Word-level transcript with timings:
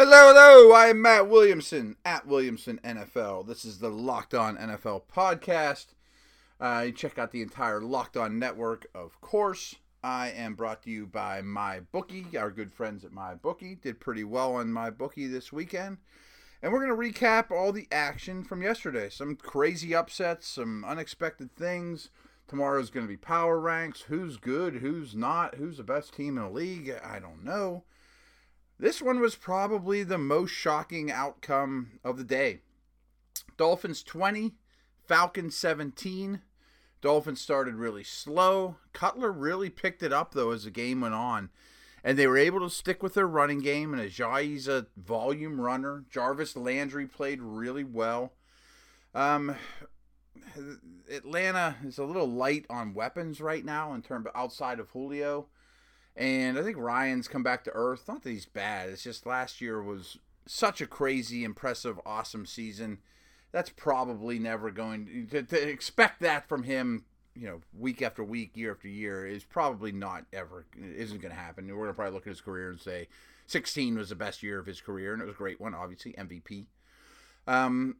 Hello, 0.00 0.32
hello. 0.32 0.70
I 0.70 0.90
am 0.90 1.02
Matt 1.02 1.28
Williamson 1.28 1.96
at 2.04 2.24
Williamson 2.24 2.78
NFL. 2.84 3.48
This 3.48 3.64
is 3.64 3.80
the 3.80 3.88
Locked 3.88 4.32
On 4.32 4.56
NFL 4.56 5.02
podcast. 5.12 5.86
Uh, 6.60 6.84
you 6.86 6.92
check 6.92 7.18
out 7.18 7.32
the 7.32 7.42
entire 7.42 7.80
Locked 7.80 8.16
On 8.16 8.38
network, 8.38 8.86
of 8.94 9.20
course. 9.20 9.74
I 10.04 10.30
am 10.30 10.54
brought 10.54 10.84
to 10.84 10.90
you 10.90 11.04
by 11.04 11.42
My 11.42 11.80
Bookie. 11.80 12.38
Our 12.38 12.52
good 12.52 12.72
friends 12.72 13.04
at 13.04 13.10
My 13.10 13.34
Bookie 13.34 13.74
did 13.74 13.98
pretty 13.98 14.22
well 14.22 14.54
on 14.54 14.72
My 14.72 14.88
Bookie 14.88 15.26
this 15.26 15.52
weekend. 15.52 15.96
And 16.62 16.72
we're 16.72 16.86
going 16.86 17.12
to 17.12 17.20
recap 17.20 17.50
all 17.50 17.72
the 17.72 17.88
action 17.90 18.44
from 18.44 18.62
yesterday. 18.62 19.08
Some 19.10 19.34
crazy 19.34 19.96
upsets, 19.96 20.46
some 20.46 20.84
unexpected 20.84 21.56
things. 21.56 22.10
Tomorrow's 22.46 22.90
going 22.90 23.04
to 23.04 23.12
be 23.12 23.16
power 23.16 23.58
ranks. 23.58 24.02
Who's 24.02 24.36
good, 24.36 24.74
who's 24.76 25.16
not, 25.16 25.56
who's 25.56 25.78
the 25.78 25.82
best 25.82 26.14
team 26.14 26.38
in 26.38 26.44
the 26.44 26.50
league? 26.50 26.94
I 27.02 27.18
don't 27.18 27.42
know. 27.42 27.82
This 28.78 29.02
one 29.02 29.20
was 29.20 29.34
probably 29.34 30.04
the 30.04 30.18
most 30.18 30.50
shocking 30.50 31.10
outcome 31.10 31.98
of 32.04 32.16
the 32.16 32.24
day. 32.24 32.60
Dolphins 33.56 34.04
20, 34.04 34.54
Falcons 35.06 35.56
17. 35.56 36.42
Dolphins 37.00 37.40
started 37.40 37.74
really 37.74 38.04
slow. 38.04 38.76
Cutler 38.92 39.32
really 39.32 39.68
picked 39.68 40.02
it 40.02 40.12
up, 40.12 40.32
though, 40.32 40.52
as 40.52 40.64
the 40.64 40.70
game 40.70 41.00
went 41.00 41.14
on. 41.14 41.50
And 42.04 42.16
they 42.16 42.28
were 42.28 42.38
able 42.38 42.60
to 42.60 42.70
stick 42.70 43.02
with 43.02 43.14
their 43.14 43.26
running 43.26 43.60
game. 43.60 43.92
And 43.92 44.00
Ajayi's 44.00 44.68
a 44.68 44.86
volume 44.96 45.60
runner. 45.60 46.04
Jarvis 46.08 46.56
Landry 46.56 47.06
played 47.06 47.42
really 47.42 47.84
well. 47.84 48.32
Um, 49.12 49.56
Atlanta 51.10 51.76
is 51.84 51.98
a 51.98 52.04
little 52.04 52.28
light 52.28 52.64
on 52.70 52.94
weapons 52.94 53.40
right 53.40 53.64
now 53.64 53.92
in 53.92 54.02
terms 54.02 54.26
of 54.26 54.32
outside 54.36 54.78
of 54.78 54.90
Julio. 54.90 55.48
And 56.18 56.58
I 56.58 56.62
think 56.62 56.76
Ryan's 56.76 57.28
come 57.28 57.44
back 57.44 57.62
to 57.64 57.70
earth. 57.74 58.08
Not 58.08 58.24
that 58.24 58.30
he's 58.30 58.44
bad. 58.44 58.90
It's 58.90 59.04
just 59.04 59.24
last 59.24 59.60
year 59.60 59.80
was 59.80 60.18
such 60.46 60.80
a 60.80 60.86
crazy, 60.86 61.44
impressive, 61.44 62.00
awesome 62.04 62.44
season. 62.44 62.98
That's 63.52 63.70
probably 63.70 64.40
never 64.40 64.72
going 64.72 65.28
to, 65.30 65.42
to 65.44 65.68
expect 65.68 66.20
that 66.20 66.48
from 66.48 66.64
him. 66.64 67.04
You 67.36 67.46
know, 67.46 67.60
week 67.72 68.02
after 68.02 68.24
week, 68.24 68.56
year 68.56 68.72
after 68.72 68.88
year 68.88 69.24
is 69.24 69.44
probably 69.44 69.92
not 69.92 70.24
ever 70.32 70.66
isn't 70.76 71.22
going 71.22 71.32
to 71.32 71.40
happen. 71.40 71.68
We're 71.68 71.84
going 71.84 71.90
to 71.90 71.94
probably 71.94 72.14
look 72.14 72.26
at 72.26 72.30
his 72.30 72.40
career 72.40 72.70
and 72.70 72.80
say 72.80 73.06
16 73.46 73.96
was 73.96 74.08
the 74.08 74.16
best 74.16 74.42
year 74.42 74.58
of 74.58 74.66
his 74.66 74.80
career, 74.80 75.12
and 75.12 75.22
it 75.22 75.26
was 75.26 75.36
a 75.36 75.38
great 75.38 75.60
one, 75.60 75.72
obviously 75.72 76.14
MVP. 76.14 76.66
Um, 77.46 77.98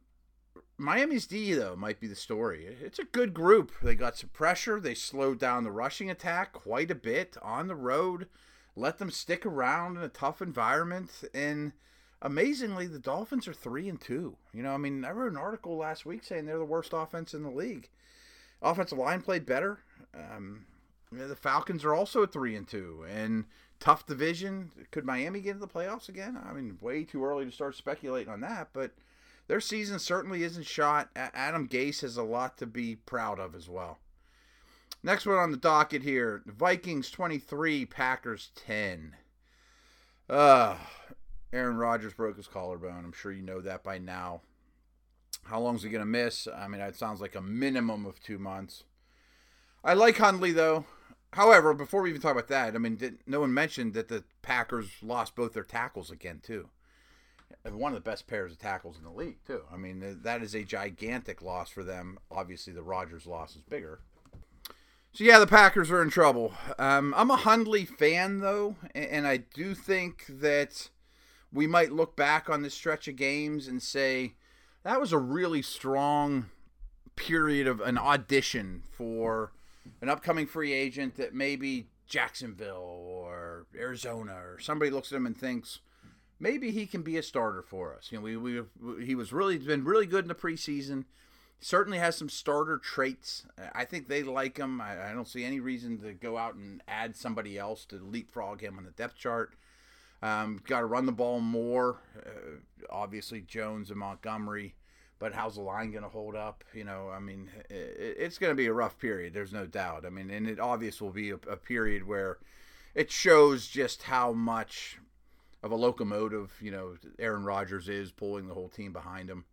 Miami's 0.79 1.27
D 1.27 1.53
though 1.53 1.75
might 1.75 1.99
be 1.99 2.07
the 2.07 2.15
story. 2.15 2.65
It's 2.81 2.99
a 2.99 3.03
good 3.03 3.33
group. 3.33 3.73
They 3.81 3.95
got 3.95 4.17
some 4.17 4.29
pressure. 4.29 4.79
They 4.79 4.93
slowed 4.93 5.37
down 5.37 5.65
the 5.65 5.71
rushing 5.71 6.09
attack 6.09 6.53
quite 6.53 6.89
a 6.89 6.95
bit 6.95 7.35
on 7.41 7.67
the 7.67 7.75
road. 7.75 8.27
Let 8.77 8.97
them 8.97 9.11
stick 9.11 9.45
around 9.45 9.97
in 9.97 10.03
a 10.03 10.09
tough 10.09 10.41
environment 10.41 11.11
and 11.33 11.73
amazingly 12.21 12.87
the 12.87 12.97
Dolphins 12.97 13.45
are 13.45 13.53
3 13.53 13.89
and 13.89 13.99
2. 13.99 14.37
You 14.53 14.63
know, 14.63 14.73
I 14.73 14.77
mean, 14.77 15.03
I 15.03 15.11
wrote 15.11 15.31
an 15.31 15.37
article 15.37 15.75
last 15.75 16.05
week 16.05 16.23
saying 16.23 16.45
they're 16.45 16.57
the 16.57 16.63
worst 16.63 16.91
offense 16.93 17.33
in 17.33 17.43
the 17.43 17.51
league. 17.51 17.89
Offensive 18.61 18.97
line 18.97 19.21
played 19.21 19.45
better. 19.45 19.79
Um, 20.13 20.65
the 21.11 21.35
Falcons 21.35 21.83
are 21.83 21.93
also 21.93 22.25
3 22.25 22.55
and 22.55 22.67
2 22.67 23.05
and 23.13 23.45
tough 23.81 24.05
division. 24.05 24.71
Could 24.91 25.03
Miami 25.03 25.41
get 25.41 25.55
into 25.55 25.65
the 25.65 25.73
playoffs 25.73 26.07
again? 26.07 26.39
I 26.41 26.53
mean, 26.53 26.77
way 26.79 27.03
too 27.03 27.25
early 27.25 27.43
to 27.43 27.51
start 27.51 27.75
speculating 27.75 28.31
on 28.31 28.39
that, 28.41 28.69
but 28.71 28.91
their 29.49 29.59
season 29.59 29.97
certainly 29.97 30.43
isn't 30.43 30.67
shot. 30.67 31.09
Adam 31.15 31.67
Gase 31.67 32.01
has 32.01 32.17
a 32.17 32.23
lot 32.23 32.55
to 32.59 32.67
be 32.67 32.95
proud 32.95 33.39
of 33.39 33.55
as 33.55 33.67
well. 33.67 33.97
Next 35.01 35.25
one 35.25 35.37
on 35.37 35.49
the 35.49 35.57
docket 35.57 36.03
here 36.03 36.43
Vikings 36.45 37.09
23, 37.09 37.87
Packers 37.87 38.51
10. 38.55 39.15
Uh, 40.29 40.75
Aaron 41.51 41.77
Rodgers 41.77 42.13
broke 42.13 42.37
his 42.37 42.47
collarbone. 42.47 43.03
I'm 43.03 43.11
sure 43.11 43.31
you 43.31 43.41
know 43.41 43.59
that 43.61 43.83
by 43.83 43.97
now. 43.97 44.41
How 45.45 45.59
long 45.59 45.75
is 45.77 45.83
he 45.83 45.89
going 45.89 46.01
to 46.01 46.05
miss? 46.05 46.47
I 46.47 46.67
mean, 46.67 46.79
it 46.79 46.95
sounds 46.95 47.19
like 47.19 47.33
a 47.33 47.41
minimum 47.41 48.05
of 48.05 48.21
two 48.21 48.37
months. 48.37 48.83
I 49.83 49.95
like 49.95 50.17
Hundley, 50.17 50.51
though. 50.51 50.85
However, 51.33 51.73
before 51.73 52.03
we 52.03 52.09
even 52.09 52.21
talk 52.21 52.33
about 52.33 52.49
that, 52.49 52.75
I 52.75 52.77
mean, 52.77 52.97
did, 52.97 53.17
no 53.25 53.39
one 53.39 53.53
mentioned 53.53 53.95
that 53.95 54.09
the 54.09 54.25
Packers 54.43 54.91
lost 55.01 55.35
both 55.35 55.53
their 55.53 55.63
tackles 55.63 56.11
again, 56.11 56.39
too 56.43 56.69
one 57.65 57.91
of 57.91 58.03
the 58.03 58.09
best 58.09 58.27
pairs 58.27 58.51
of 58.51 58.59
tackles 58.59 58.97
in 58.97 59.03
the 59.03 59.11
league 59.11 59.37
too. 59.45 59.61
I 59.71 59.77
mean, 59.77 60.19
that 60.23 60.41
is 60.41 60.55
a 60.55 60.63
gigantic 60.63 61.41
loss 61.41 61.69
for 61.69 61.83
them. 61.83 62.17
Obviously, 62.31 62.73
the 62.73 62.83
Rodgers 62.83 63.25
loss 63.25 63.55
is 63.55 63.61
bigger. 63.61 63.99
So 65.11 65.23
yeah, 65.23 65.39
the 65.39 65.47
Packers 65.47 65.89
are 65.89 66.01
in 66.01 66.09
trouble. 66.09 66.53
Um, 66.77 67.13
I'm 67.17 67.31
a 67.31 67.35
Hundley 67.35 67.85
fan 67.85 68.39
though, 68.39 68.75
and 68.93 69.27
I 69.27 69.37
do 69.37 69.73
think 69.73 70.25
that 70.29 70.89
we 71.51 71.65
might 71.67 71.91
look 71.91 72.15
back 72.15 72.49
on 72.49 72.61
this 72.61 72.75
stretch 72.75 73.07
of 73.07 73.15
games 73.15 73.67
and 73.67 73.81
say 73.81 74.33
that 74.83 75.01
was 75.01 75.11
a 75.11 75.17
really 75.17 75.61
strong 75.61 76.49
period 77.15 77.67
of 77.67 77.81
an 77.81 77.97
audition 77.97 78.83
for 78.91 79.51
an 80.01 80.09
upcoming 80.09 80.45
free 80.45 80.71
agent 80.71 81.15
that 81.15 81.33
maybe 81.33 81.87
Jacksonville 82.07 83.05
or 83.07 83.65
Arizona 83.75 84.33
or 84.33 84.59
somebody 84.59 84.91
looks 84.91 85.11
at 85.11 85.15
him 85.17 85.25
and 85.25 85.37
thinks 85.37 85.79
maybe 86.39 86.71
he 86.71 86.85
can 86.85 87.01
be 87.01 87.17
a 87.17 87.23
starter 87.23 87.61
for 87.61 87.93
us. 87.93 88.11
You 88.11 88.17
know, 88.17 88.23
we, 88.23 88.37
we 88.37 89.05
he 89.05 89.15
was 89.15 89.33
really 89.33 89.57
been 89.57 89.83
really 89.83 90.05
good 90.05 90.25
in 90.25 90.29
the 90.29 90.35
preseason. 90.35 91.05
Certainly 91.61 91.97
has 91.97 92.15
some 92.15 92.29
starter 92.29 92.77
traits. 92.77 93.45
I 93.75 93.83
think 93.83 94.07
they 94.07 94.23
like 94.23 94.57
him. 94.57 94.79
I, 94.79 95.09
I 95.09 95.13
don't 95.13 95.27
see 95.27 95.43
any 95.43 95.59
reason 95.59 95.99
to 96.01 96.13
go 96.13 96.37
out 96.37 96.55
and 96.55 96.81
add 96.87 97.17
somebody 97.17 97.57
else 97.57 97.83
to 97.85 97.97
leapfrog 97.97 98.61
him 98.61 98.77
on 98.77 98.85
the 98.85 98.91
depth 98.91 99.17
chart. 99.17 99.55
Um, 100.21 100.61
Got 100.65 100.79
to 100.79 100.85
run 100.85 101.05
the 101.05 101.11
ball 101.11 101.41
more. 101.41 101.97
Uh, 102.17 102.59
obviously, 102.89 103.41
Jones 103.41 103.89
and 103.89 103.99
Montgomery. 103.99 104.75
But 105.17 105.33
how's 105.33 105.55
the 105.55 105.61
line 105.61 105.91
going 105.91 106.03
to 106.03 106.09
hold 106.09 106.33
up? 106.33 106.63
You 106.73 106.85
know, 106.85 107.09
I 107.09 107.19
mean, 107.19 107.49
it, 107.69 108.15
it's 108.17 108.37
going 108.37 108.51
to 108.51 108.55
be 108.55 108.67
a 108.67 108.73
rough 108.73 108.97
period. 108.97 109.33
There's 109.33 109.51
no 109.51 109.65
doubt. 109.65 110.05
I 110.05 110.09
mean, 110.09 110.29
and 110.29 110.47
it 110.47 110.61
obviously 110.61 111.05
will 111.05 111.13
be 111.13 111.31
a, 111.31 111.35
a 111.35 111.57
period 111.57 112.07
where 112.07 112.37
it 112.95 113.11
shows 113.11 113.67
just 113.67 114.03
how 114.03 114.31
much 114.31 114.97
of 115.61 115.71
a 115.71 115.75
locomotive, 115.75 116.53
you 116.61 116.71
know, 116.71 116.95
Aaron 117.17 117.43
Rodgers 117.43 117.89
is 117.89 118.11
pulling 118.11 118.47
the 118.47 118.53
whole 118.53 118.69
team 118.69 118.93
behind 118.93 119.29
him. 119.29 119.45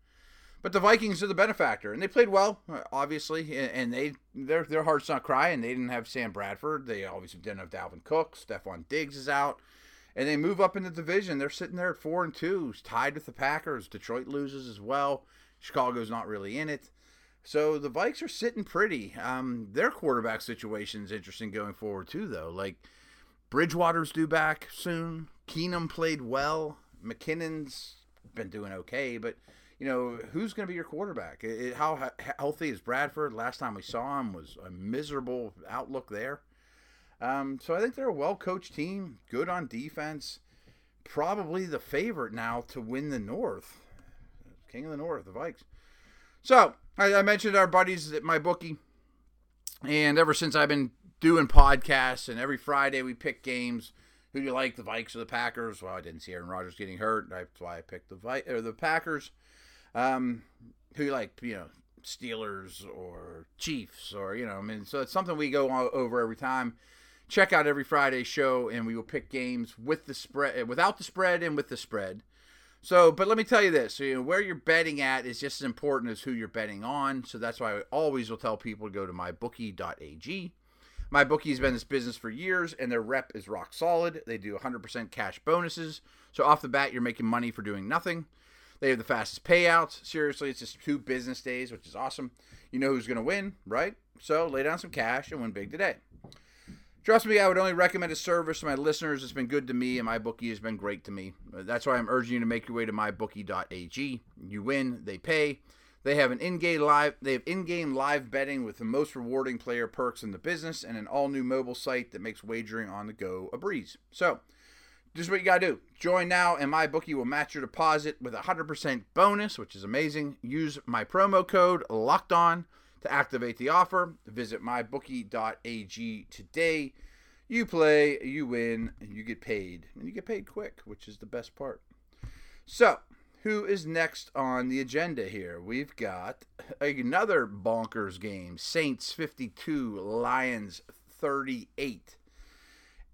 But 0.63 0.73
the 0.73 0.81
Vikings 0.81 1.23
are 1.23 1.27
the 1.27 1.35
benefactor, 1.35 1.93
and 1.93 2.03
they 2.03 2.09
played 2.09 2.29
well, 2.29 2.61
uh, 2.69 2.81
obviously, 2.91 3.57
and 3.57 3.93
they 3.93 4.15
their 4.35 4.65
their 4.65 4.83
heart's 4.83 5.09
not 5.09 5.23
crying. 5.23 5.61
They 5.61 5.69
didn't 5.69 5.91
have 5.91 6.09
Sam 6.09 6.33
Bradford. 6.33 6.87
They 6.87 7.05
obviously 7.05 7.41
didn't 7.41 7.61
have 7.61 7.71
Dalvin 7.71 8.03
Cook. 8.03 8.37
Stefon 8.37 8.89
Diggs 8.89 9.17
is 9.17 9.29
out, 9.29 9.61
and 10.17 10.27
they 10.27 10.37
move 10.37 10.61
up 10.61 10.77
in 10.77 10.83
the 10.83 10.91
division. 10.91 11.39
They're 11.39 11.51
sitting 11.51 11.77
there 11.77 11.91
at 11.91 11.99
four 11.99 12.25
and 12.25 12.35
two, 12.35 12.73
tied 12.83 13.15
with 13.15 13.27
the 13.27 13.33
Packers. 13.33 13.87
Detroit 13.87 14.27
loses 14.27 14.69
as 14.69 14.81
well. 14.81 15.25
Chicago's 15.61 16.11
not 16.11 16.27
really 16.27 16.59
in 16.59 16.69
it. 16.69 16.91
So 17.45 17.79
the 17.79 17.91
Vikes 17.91 18.21
are 18.23 18.29
sitting 18.29 18.65
pretty. 18.65 19.15
Um, 19.23 19.69
their 19.71 19.93
quarterback 19.93 20.41
situation 20.41 21.05
is 21.05 21.13
interesting 21.13 21.53
going 21.53 21.75
forward 21.75 22.09
too, 22.09 22.27
though. 22.27 22.51
Like 22.51 22.75
Bridgewater's 23.51 24.11
due 24.11 24.27
back 24.27 24.69
soon. 24.73 25.29
Keenum 25.47 25.89
played 25.89 26.23
well. 26.23 26.79
McKinnon's 27.05 27.95
been 28.35 28.49
doing 28.49 28.73
okay, 28.73 29.19
but 29.19 29.37
you 29.79 29.87
know 29.87 30.19
who's 30.33 30.53
going 30.53 30.67
to 30.67 30.71
be 30.71 30.75
your 30.75 30.85
quarterback? 30.85 31.45
It, 31.45 31.75
how 31.75 32.11
healthy 32.39 32.71
is 32.71 32.81
Bradford? 32.81 33.33
Last 33.33 33.59
time 33.59 33.75
we 33.75 33.83
saw 33.83 34.21
him 34.21 34.33
was 34.33 34.57
a 34.65 34.71
miserable 34.71 35.55
outlook 35.69 36.11
there. 36.11 36.41
Um, 37.21 37.59
so 37.63 37.75
I 37.75 37.81
think 37.81 37.95
they're 37.95 38.09
a 38.09 38.13
well-coached 38.13 38.75
team, 38.75 39.19
good 39.31 39.49
on 39.49 39.69
defense, 39.69 40.41
probably 41.05 41.65
the 41.65 41.79
favorite 41.79 42.33
now 42.33 42.63
to 42.69 42.81
win 42.81 43.11
the 43.11 43.19
North. 43.19 43.81
King 44.71 44.87
of 44.87 44.91
the 44.91 44.97
North, 44.99 45.25
the 45.25 45.31
Vikes. 45.31 45.63
So 46.43 46.75
I, 46.99 47.15
I 47.15 47.23
mentioned 47.23 47.57
our 47.57 47.67
buddies 47.67 48.13
at 48.13 48.23
my 48.23 48.39
bookie, 48.39 48.77
and 49.83 50.19
ever 50.19 50.35
since 50.35 50.55
I've 50.55 50.69
been 50.69 50.91
doing 51.21 51.49
podcasts, 51.49 52.29
and 52.29 52.39
every 52.39 52.59
Friday 52.59 53.03
we 53.03 53.15
pick 53.15 53.43
games 53.43 53.93
who 54.37 54.43
do 54.43 54.49
you 54.49 54.53
like, 54.53 54.77
the 54.77 54.83
Vikes 54.83 55.15
or 55.15 55.19
the 55.19 55.25
Packers? 55.25 55.81
Well, 55.81 55.95
I 55.95 56.03
didn't 56.03 56.21
see 56.21 56.35
Aaron 56.35 56.49
Rodgers 56.49 56.75
getting 56.75 56.99
hurt. 56.99 57.31
That's 57.31 57.59
why 57.59 57.79
I 57.79 57.81
picked 57.81 58.11
the 58.11 58.17
Vi- 58.17 58.43
or 58.47 58.61
the 58.61 58.75
Packers. 58.75 59.31
Um, 59.95 60.43
who 60.95 61.05
you 61.05 61.13
like, 61.13 61.39
you 61.41 61.55
know, 61.55 61.69
Steelers 62.05 62.87
or 62.87 63.47
Chiefs 63.57 64.13
or 64.13 64.37
you 64.37 64.45
know, 64.45 64.59
I 64.59 64.61
mean, 64.61 64.85
so 64.85 65.01
it's 65.01 65.11
something 65.11 65.39
we 65.39 65.49
go 65.49 65.71
over 65.91 66.21
every 66.21 66.37
time. 66.37 66.77
Check 67.29 67.55
out 67.55 67.67
every 67.67 67.83
Friday 67.83 68.25
show, 68.25 68.69
and 68.69 68.87
we 68.87 68.95
will 68.95 69.03
pick 69.03 69.31
games 69.31 69.79
with 69.79 70.05
the 70.05 70.13
spread, 70.13 70.69
without 70.69 70.99
the 70.99 71.05
spread, 71.05 71.43
and 71.43 71.57
with 71.57 71.71
the 71.71 71.77
spread. 71.79 72.23
So, 72.83 73.11
but 73.11 73.29
let 73.29 73.39
me 73.39 73.43
tell 73.43 73.63
you 73.63 73.71
this: 73.71 73.99
you 73.99 74.17
know, 74.17 74.23
where 74.23 74.43
you're 74.43 74.55
betting 74.55 75.01
at 75.01 75.25
is 75.25 75.41
just 75.41 75.63
as 75.63 75.65
important 75.65 76.13
as 76.13 76.21
who 76.21 76.33
you're 76.33 76.47
betting 76.47 76.85
on. 76.85 77.25
So 77.25 77.39
that's 77.39 77.59
why 77.59 77.79
I 77.79 77.81
always 77.91 78.29
will 78.29 78.37
tell 78.37 78.59
people 78.59 78.87
to 78.87 78.93
go 78.93 79.07
to 79.07 79.15
mybookie.ag. 79.15 80.53
My 81.11 81.23
bookie's 81.25 81.61
been 81.61 81.69
in 81.69 81.75
this 81.75 81.85
business 81.85 82.17
for 82.17 82.31
years, 82.31 82.73
and 82.73 82.91
their 82.91 83.01
rep 83.01 83.33
is 83.35 83.49
rock 83.49 83.73
solid. 83.73 84.23
They 84.27 84.39
do 84.39 84.57
100% 84.57 85.11
cash 85.11 85.39
bonuses. 85.45 86.01
So 86.33 86.45
off 86.45 86.63
the 86.63 86.69
bat, 86.69 86.93
you're 86.93 87.03
making 87.03 87.27
money 87.27 87.51
for 87.51 87.63
doing 87.63 87.89
nothing. 87.89 88.27
They 88.81 88.91
have 88.91 88.99
the 88.99 89.05
fastest 89.05 89.45
payouts. 89.45 90.05
Seriously, 90.05 90.51
it's 90.51 90.61
just 90.61 90.83
two 90.83 90.99
business 90.99 91.41
days, 91.41 91.71
which 91.71 91.87
is 91.87 91.97
awesome. 91.97 92.33
You 92.73 92.79
know 92.79 92.89
who's 92.89 93.07
going 93.07 93.17
to 93.17 93.23
win, 93.23 93.55
right? 93.67 93.95
So 94.21 94.47
lay 94.47 94.65
down 94.65 94.79
some 94.79 94.91
cash 94.91 95.31
and 95.31 95.41
win 95.41 95.53
big 95.53 95.71
today. 95.71 95.97
Trust 97.05 97.27
me, 97.27 97.39
I 97.39 97.47
would 97.47 97.57
only 97.57 97.73
recommend 97.73 98.11
a 98.11 98.17
service 98.17 98.61
to 98.61 98.67
my 98.67 98.75
listeners. 98.75 99.23
It's 99.23 99.33
been 99.33 99.47
good 99.47 99.69
to 99.69 99.75
me, 99.75 99.99
and 99.99 100.05
my 100.05 100.19
bookie 100.19 100.49
has 100.49 100.59
been 100.59 100.77
great 100.77 101.05
to 101.05 101.13
me. 101.13 101.35
That's 101.53 101.87
why 101.87 101.97
I'm 101.97 102.09
urging 102.11 102.35
you 102.35 102.41
to 102.41 102.47
make 102.47 102.67
your 102.67 102.77
way 102.77 102.85
to 102.85 102.93
mybookie.ag. 102.93 104.23
You 104.45 104.63
win, 104.63 105.03
they 105.05 105.17
pay. 105.17 105.61
They 106.07 106.15
have 106.15 106.31
an 106.31 106.39
in-game 106.39 106.83
live. 106.83 107.17
They 107.21 107.33
have 107.33 107.43
in-game 107.47 107.93
live 107.93 108.31
betting 108.31 108.63
with 108.63 108.79
the 108.79 108.85
most 108.85 109.17
rewarding 109.17 109.59
player 109.59 109.89
perks 109.89 110.23
in 110.23 110.31
the 110.31 110.39
business, 110.39 110.85
and 110.85 110.97
an 110.97 111.09
all-new 111.09 111.43
mobile 111.43 111.75
site 111.75 112.13
that 112.13 112.21
makes 112.21 112.45
wagering 112.45 112.89
on 112.89 113.09
the 113.09 113.13
go 113.13 113.51
a 113.53 113.59
breeze. 113.59 113.99
So, 114.13 114.39
this 115.15 115.27
is 115.27 115.31
what 115.33 115.41
you 115.41 115.45
gotta 115.45 115.67
do. 115.67 115.81
Join 115.99 116.29
now, 116.29 116.55
and 116.55 116.71
my 116.71 116.87
bookie 116.87 117.15
will 117.15 117.25
match 117.25 117.57
your 117.57 117.63
deposit 117.63 118.19
with 118.23 118.35
a 118.35 118.43
hundred 118.43 118.69
percent 118.69 119.03
bonus, 119.15 119.59
which 119.59 119.75
is 119.75 119.83
amazing. 119.83 120.37
Use 120.43 120.79
my 120.87 121.03
promo 121.03 121.45
code 121.45 121.83
Locked 121.91 122.33
On 122.33 122.67
to 123.01 123.13
activate 123.13 123.57
the 123.57 123.71
offer, 123.71 124.15
visit 124.29 124.63
mybookie.ag 124.63 126.27
today. 126.31 126.93
You 127.49 127.67
play, 127.67 128.23
you 128.23 128.47
win, 128.47 128.93
and 129.01 129.13
you 129.13 129.25
get 129.25 129.41
paid. 129.41 129.87
And 129.97 130.07
you 130.07 130.13
get 130.13 130.27
paid 130.27 130.47
quick, 130.47 130.83
which 130.85 131.09
is 131.09 131.19
the 131.19 131.27
best 131.27 131.57
part. 131.57 131.81
So, 132.65 133.01
who 133.47 133.65
is 133.65 133.87
next 133.87 134.29
on 134.35 134.69
the 134.69 134.81
agenda 134.81 135.29
here? 135.29 135.61
We've 135.61 135.95
got 135.95 136.45
another 136.81 137.47
bonkers 137.47 138.19
game 138.19 138.59
Saints 138.59 139.13
52, 139.13 140.01
Lions 140.01 140.83
38. 140.91 142.17